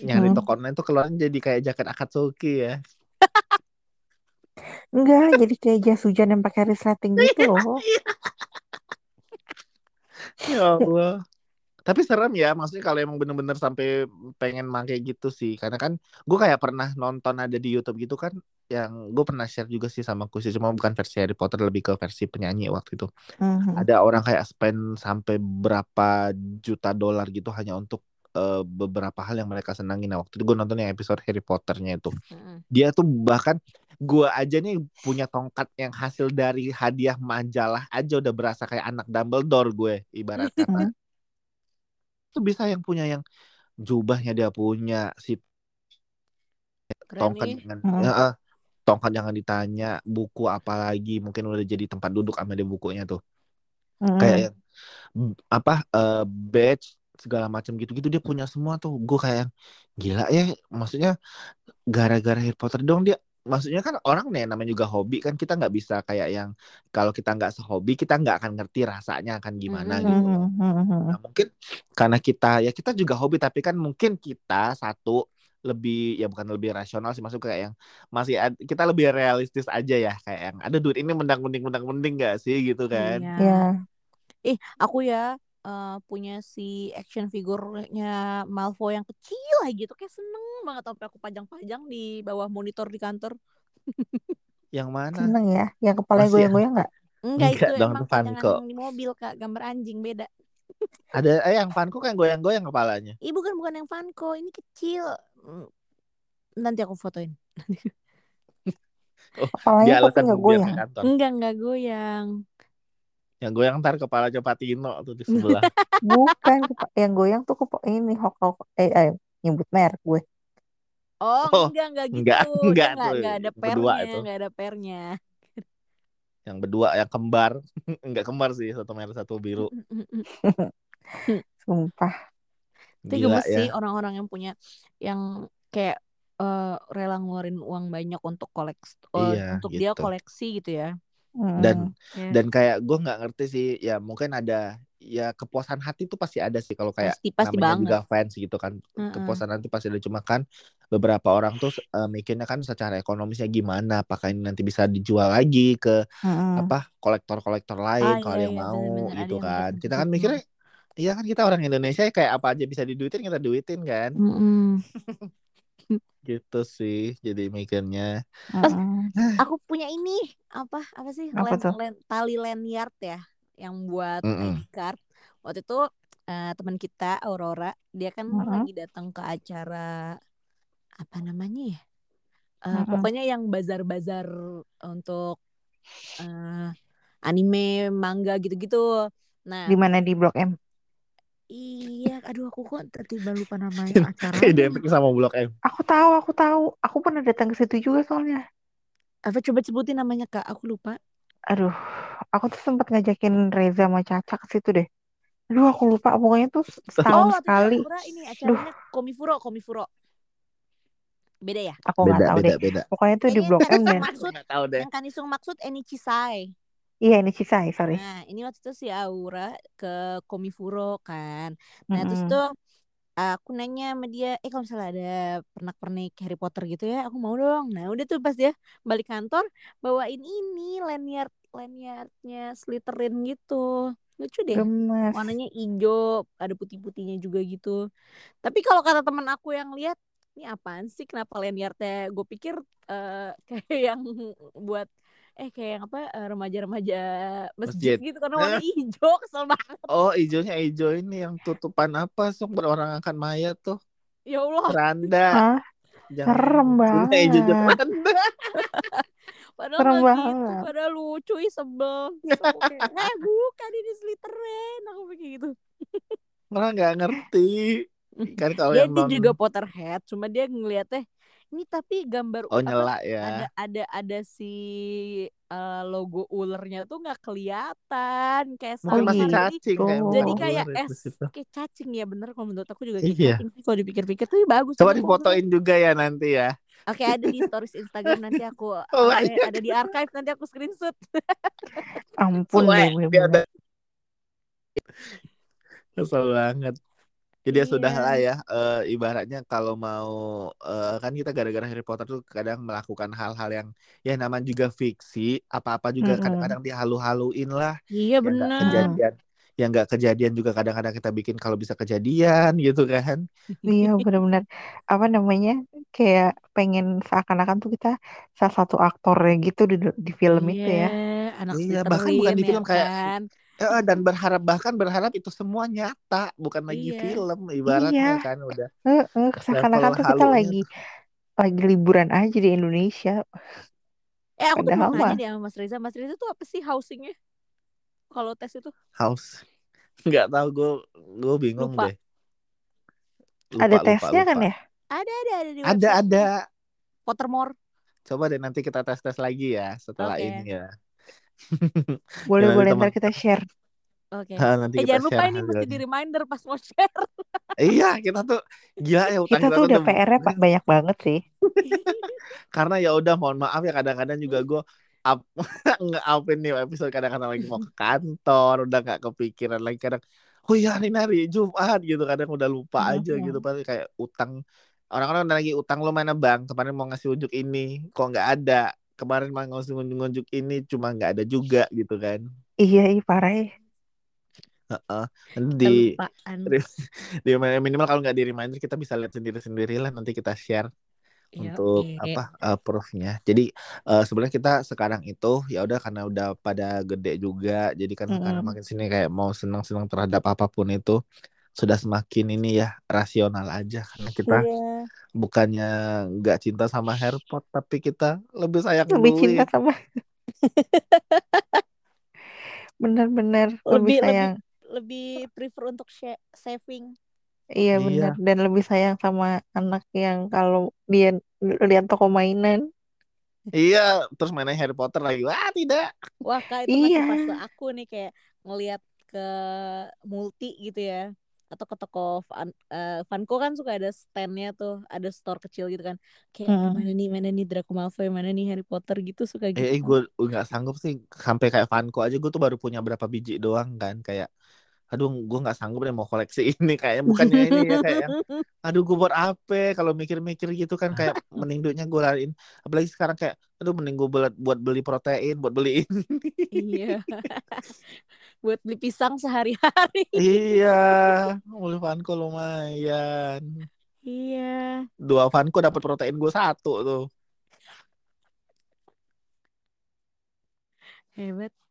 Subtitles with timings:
[0.03, 0.37] Nyari Hmm.
[0.37, 2.75] toko online tuh keluarnya jadi kayak jaket Akatsuki ya.
[4.95, 7.81] Enggak, jadi kayak jas hujan yang pakai resleting gitu loh.
[10.51, 11.25] Ya Allah.
[11.83, 14.07] Tapi serem ya, maksudnya kalau emang bener-bener sampai
[14.39, 15.59] pengen make gitu sih.
[15.59, 18.33] Karena kan gue kayak pernah nonton ada di YouTube gitu kan,
[18.71, 21.93] yang gue pernah share juga sih sama Kusi, cuma bukan versi Harry Potter, lebih ke
[21.99, 23.07] versi penyanyi waktu itu.
[23.43, 23.77] Mhm.
[23.83, 28.01] Ada orang kayak spend sampai berapa juta dolar gitu hanya untuk
[28.33, 30.09] eh, beberapa hal yang mereka senangin.
[30.09, 32.09] Nah waktu itu gue nonton yang episode Harry Potternya itu.
[32.33, 32.65] Mm-mm.
[32.73, 33.61] Dia tuh bahkan
[34.03, 39.07] gue aja nih punya tongkat yang hasil dari hadiah majalah aja udah berasa kayak anak
[39.07, 40.91] Dumbledore gue ibarat kata.
[42.33, 42.35] Hmm.
[42.35, 43.23] Tuh bisa yang punya yang
[43.89, 45.33] jubahnya dia punya si
[47.09, 47.57] Keren tongkat nih.
[47.59, 48.05] jangan Hmm.
[48.05, 48.33] ya, eh,
[48.87, 53.21] tongkat jangan ditanya buku apa lagi mungkin udah jadi tempat duduk sama dia bukunya tuh
[54.01, 54.19] Mhm.
[54.21, 54.55] kayak yang
[55.57, 56.85] apa eh, badge
[57.23, 59.45] segala macam gitu-gitu dia punya semua tuh gue kayak
[60.03, 60.41] gila ya
[60.81, 61.11] maksudnya
[61.95, 63.17] gara-gara Harry Potter dong dia
[63.51, 66.49] maksudnya kan orang nih namanya juga hobi kan kita nggak bisa kayak yang
[66.95, 70.09] kalau kita nggak sehobi kita nggak akan ngerti rasanya akan gimana Mm-mm.
[70.11, 70.43] gitu loh.
[70.59, 71.11] Mhm, mhm, mhm.
[71.11, 71.47] Nah, mungkin
[71.99, 75.11] karena kita ya kita juga hobi tapi kan mungkin kita satu
[75.69, 77.75] lebih ya bukan lebih rasional sih masuk kayak yang
[78.17, 81.85] masih ad- kita lebih realistis aja ya kayak yang ada duit ini mendang mending mendang
[81.91, 83.29] mending gak sih gitu kan Iya.
[83.39, 83.53] Ya.
[84.49, 85.17] Eh, aku ya
[85.67, 91.19] eh, punya si action figurnya Malfoy yang kecil aja tuh kayak seneng banget sampai aku
[91.23, 93.33] pajang-pajang di bawah monitor di kantor.
[94.77, 95.65] yang mana Seneng ya.
[95.85, 96.49] Yang kepalanya Masih ya?
[96.49, 96.91] goyang-goyang nggak?
[97.23, 100.27] Enggak, Enggak itu dong, emang pajangan di mobil Kak, gambar anjing beda.
[101.13, 105.05] ada eh yang Funko kan goyang-goyang kepalanya Ih, bukan bukan yang Funko, ini kecil.
[105.45, 105.67] Mm,
[106.65, 107.33] Nanti aku fotoin.
[109.41, 110.73] oh Kepalanya alasan nggak goyang.
[110.77, 112.27] kantor Enggak, enggak goyang.
[113.43, 115.65] Yang goyang ntar kepala Patino tuh di sebelah
[116.11, 116.61] Bukan
[117.01, 119.09] yang goyang tuh kepa ini hok hok eh, eh
[119.43, 120.21] nyebut merek gue.
[121.23, 122.37] Oh, Oh, enggak, enggak gitu.
[122.39, 124.19] enggak, Dia enggak enggak, tuh, enggak ada pernya, itu.
[124.19, 124.95] enggak ada pernya.
[126.43, 127.53] yang berdua yang kembar
[128.07, 129.71] enggak kembar sih satu merah satu biru
[131.65, 132.13] Sumpah.
[133.11, 134.51] Gila gemes sih ya orang-orang yang punya
[135.07, 135.21] yang
[135.75, 135.99] kayak
[136.41, 140.03] eh, rela ngeluarin uang banyak untuk koleks Iya, untuk dia gitu.
[140.03, 140.87] koleksi gitu ya.
[141.63, 141.77] Dan
[142.15, 146.39] Ya, dan kayak gue nggak ngerti sih ya mungkin ada ya kepuasan hati tuh pasti
[146.41, 147.83] ada sih kalau kayak pasti pasti namanya banget.
[147.83, 149.13] juga fans gitu kan Heeh.
[149.13, 150.41] kepuasan hati pasti ada cuma kan
[150.93, 155.77] beberapa orang tuh eh, mikirnya kan secara ekonomisnya gimana apakah ini nanti bisa dijual lagi
[155.83, 155.91] ke
[156.25, 156.59] Mm-mm.
[156.61, 158.83] apa kolektor-kolektor lain Ah, kalau iya, yang iya, mau.
[159.21, 159.77] Ada gitu yang kan gitu.
[159.83, 160.41] kita kan mikirnya
[161.01, 164.83] iya kan kita orang Indonesia ya kayak apa aja bisa diduitin kita duitin kan Mm-mm.
[166.29, 168.03] gitu sih jadi mikirnya
[168.55, 169.13] Mm-mm.
[169.41, 170.11] Aku punya ini
[170.59, 173.17] apa apa sih Apa len, len- tali lanyard ya
[173.63, 174.53] yang buat Mm-mm.
[174.53, 174.99] ID card.
[175.45, 175.75] Waktu itu
[176.29, 177.67] eh, teman kita Aurora
[177.99, 178.49] dia kan Mm-mm.
[178.53, 179.77] lagi datang ke acara
[181.03, 181.79] apa namanya ya?
[182.67, 182.89] Eh, Mm-mm.
[182.91, 184.29] pokoknya yang bazar-bazar
[184.93, 185.35] untuk
[186.21, 186.67] eh,
[187.29, 187.59] anime,
[188.03, 188.77] manga gitu-gitu.
[189.51, 190.51] Nah, Di mana di Blok M?
[191.51, 194.47] Iya, aduh aku kok tiba lupa namanya acaranya.
[194.47, 196.63] identik sama Blok M Aku tahu, aku tahu.
[196.83, 198.47] Aku pernah datang ke situ juga soalnya.
[199.23, 200.43] Apa coba sebutin namanya Kak?
[200.43, 200.99] Aku lupa.
[201.47, 201.71] Aduh,
[202.35, 204.87] aku tuh sempat ngajakin Reza sama Caca ke situ deh.
[205.51, 206.19] Aduh, aku lupa.
[206.19, 207.77] Pokoknya tuh Oh, setahun itu sekali.
[207.79, 209.87] Aura ini acaranya Komifuro, Komifuro.
[211.43, 211.75] Beda ya?
[211.91, 212.59] Aku nggak beda tahu beda deh.
[212.63, 216.55] beda Pokoknya tuh di Blok yang M maksud, tahu deh yang Kanisung maksud Enichizai.
[217.05, 217.95] Iya ini Cisai, sorry.
[217.95, 219.41] Nah, ini waktu itu si Aura
[219.79, 219.87] ke
[220.29, 221.51] Komifuro kan.
[221.91, 222.31] Nah, terus Mm-mm.
[222.31, 222.43] tuh
[223.21, 225.05] aku nanya sama dia, eh kalau misalnya ada
[225.55, 227.65] pernak-pernik Harry Potter gitu ya, aku mau dong.
[227.77, 228.51] Nah, udah tuh pas dia
[228.91, 229.45] balik kantor,
[229.85, 233.55] bawain ini lanyard lanyardnya Slytherin gitu.
[234.21, 234.61] Lucu deh.
[234.61, 235.17] Gemes.
[235.17, 237.69] Warnanya hijau, ada putih-putihnya juga gitu.
[238.45, 239.97] Tapi kalau kata teman aku yang lihat,
[240.37, 241.05] ini apaan sih?
[241.11, 242.11] Kenapa lanyardnya?
[242.17, 242.55] Gue pikir
[242.91, 244.01] eh, kayak yang
[244.69, 244.89] buat
[245.33, 247.01] eh kayak yang apa eh, remaja-remaja
[247.57, 247.97] Masjid.
[247.97, 252.31] masjid, gitu karena warna hijau kesel banget Oh, hijaunya hijau ini yang tutupan apa?
[252.31, 253.81] Sok berorang akan mayat tuh.
[254.23, 255.27] ya Allah Keranda.
[255.33, 255.59] Hah?
[256.13, 257.89] Serem Ini hijau banget.
[257.89, 258.13] keranda.
[259.59, 260.35] padahal Serem gitu banget.
[260.65, 265.49] padahal lucu ih sebel kayak, eh bukan ini Slytherin aku kayak gitu
[266.53, 267.51] Orang nggak ngerti.
[268.37, 271.09] Kan kalau dia, yang dia non juga Potterhead cuma dia ngeliatnya
[271.53, 273.51] ini tapi gambar Oh apa nyela ada ya.
[273.55, 274.45] ada ada si
[275.53, 280.71] eh, logo ulernya tuh nggak kelihatan kayak Mungkin Oh, masih cacing kayak jadi kayak itu
[280.85, 280.95] es
[281.33, 283.35] kayak cacing ya bener kalau menurut aku juga kayak Iya.
[283.37, 286.57] cacing kalau dipikir-pikir tuh bagus Coba difotoin juga ya nanti ya.
[286.89, 289.47] oke ada di stories Instagram nanti aku Oh, ada, iya.
[289.49, 290.95] ada di archive nanti aku screenshot
[292.23, 293.47] Ampun deh bener-bener.
[295.95, 296.75] Kesel banget.
[297.47, 298.31] Jadi ya sudah lah iya ya.
[298.53, 300.11] eh, ibaratnya kalau mau
[300.69, 303.69] eh, kan kita gara-gara Harry Potter tuh kadang melakukan hal-hal yang
[304.07, 305.21] ya namanya juga fiksi.
[305.57, 306.23] Apa-apa juga Mm-mm.
[306.23, 307.73] kadang-kadang dihalu-haluin lah.
[307.93, 309.13] iya bener kejadian.
[309.59, 313.19] Yang nggak kejadian juga kadang-kadang kita bikin kalau bisa kejadian gitu kan.
[313.69, 314.43] Iya benar-benar
[314.93, 315.51] apa namanya
[315.95, 317.89] kayak pengen seakan-akan tuh kita
[318.39, 319.75] salah satu aktornya gitu di,
[320.07, 320.87] di film itu ya.
[320.87, 323.21] iya anak Iya bahkan bukan di ya film kayak kan
[323.77, 327.01] eh, dan berharap bahkan berharap itu semua nyata bukan lagi iya.
[327.03, 330.57] film ibaratnya Iya, kan udah Heeh, level seakan-akan tuh kita halunya lagi
[331.39, 333.25] lagi liburan aja di Indonesia.
[334.41, 335.77] eh aku tuh mau nanya deh sama Mas Reza.
[335.85, 337.13] Mas Reza tuh apa sih housingnya?
[338.15, 338.71] Kalau tes itu?
[339.01, 339.45] House.
[340.09, 340.71] Nggak tahu gue
[341.23, 341.83] gue bingung lupa.
[341.83, 341.95] deh.
[343.63, 344.43] Ada lupa lupa tesnya kan lupa.
[344.49, 344.53] ya?
[344.93, 346.25] ada ada ada di ada ada.
[347.07, 347.55] Pottermore.
[348.09, 350.27] Coba deh nanti kita tes tes lagi ya setelah oke.
[350.27, 350.67] ini Ya,
[352.31, 353.43] Boleh boleh teman ntar kita share.
[354.15, 356.93] oke Ah, nanti eh kita jangan lupa ini mesti di reminder pas mau share
[357.63, 358.39] iya kita tuh
[358.87, 361.19] gila ya utang Kita kita tuh udah PR-nya pa- banyak banget sih.
[362.55, 364.61] karena ya udah mohon maaf ya kadang-kadang juga gue
[365.09, 365.19] up
[365.91, 370.03] nge-upin nih episode kadang-kadang lagi mau ke kantor udah nggak kepikiran lagi kadang
[370.47, 373.45] oh iya hari hari Jumat gitu kadang udah lupa aja gitu Mm-mm.
[373.45, 374.31] pasti kayak utang
[374.93, 377.59] orang-orang udah lagi utang lo mana bang kemarin mau ngasih unjuk ini
[377.95, 378.55] kok nggak ada
[379.03, 382.21] kemarin mau ngasih unjuk ini cuma nggak ada juga gitu kan
[382.63, 383.45] Iya, iya parah ya.
[384.71, 385.05] Heeh.
[385.35, 385.67] nanti di
[387.27, 390.69] di minimal kalau nggak di reminder kita bisa lihat sendiri-sendiri lah nanti kita share
[391.33, 391.93] Iya, untuk oke.
[391.99, 393.19] apa uh, proofnya.
[393.29, 393.51] Jadi
[393.89, 398.43] uh, sebenarnya kita sekarang itu ya udah karena udah pada gede juga, jadi kan sekarang
[398.43, 398.49] Mm-mm.
[398.49, 400.93] makin sini kayak mau senang-senang terhadap apa pun itu
[401.53, 404.61] sudah semakin ini ya rasional aja karena kita Iya.
[405.21, 405.69] bukannya
[406.19, 409.53] nggak cinta sama Harry Potter tapi kita lebih sayang Lebih cinta duit.
[409.53, 409.73] sama
[412.83, 414.35] bener-bener lebih lebih lebih sayang.
[414.73, 415.89] lebih prefer untuk
[416.35, 416.97] saving
[417.53, 421.13] Iya Iya, bener dan lebih sayang sama anak yang kalau dia
[421.69, 422.73] lihat toko mainan.
[423.53, 424.09] iya.
[424.17, 425.21] Terus mainnya Harry Potter lagi.
[425.29, 425.93] Wah tidak.
[426.23, 427.03] wah kak itu masih Iya.
[427.05, 428.13] fase aku nih kayak
[428.47, 429.27] ngelihat ke
[430.09, 431.03] multi gitu ya
[431.53, 435.83] atau ke toko Fun, eh, Funko kan suka ada standnya tuh ada store kecil gitu
[435.89, 435.97] kan.
[436.35, 436.77] Kayak "Aduh, Mm.
[436.77, 439.99] mana nih mana nih Draco Malfoy mana nih Harry Potter gitu suka gitu Eh, gue
[440.29, 440.93] nggak sanggup sih
[441.27, 444.29] sampai kayak Funko aja gue tuh baru punya berapa biji doang kan kayak
[444.93, 448.09] aduh gue nggak sanggup deh mau koleksi ini kayaknya bukannya ini ya kayak
[448.67, 449.57] aduh gue buat apa?
[449.79, 452.33] Kalau mikir-mikir gitu kan kayak mending duitnya gue lariin.
[452.67, 456.03] Apalagi sekarang kayak aduh mending gue buat buat beli protein buat beli ini.
[456.53, 457.03] Iya
[458.43, 460.05] buat beli pisang sehari-hari.
[460.11, 460.83] Iya
[461.47, 463.43] beli Funko lumayan.
[464.03, 464.85] Iya.
[464.99, 467.05] Dua Funko dapat protein gue satu tuh.
[471.15, 471.62] Hebat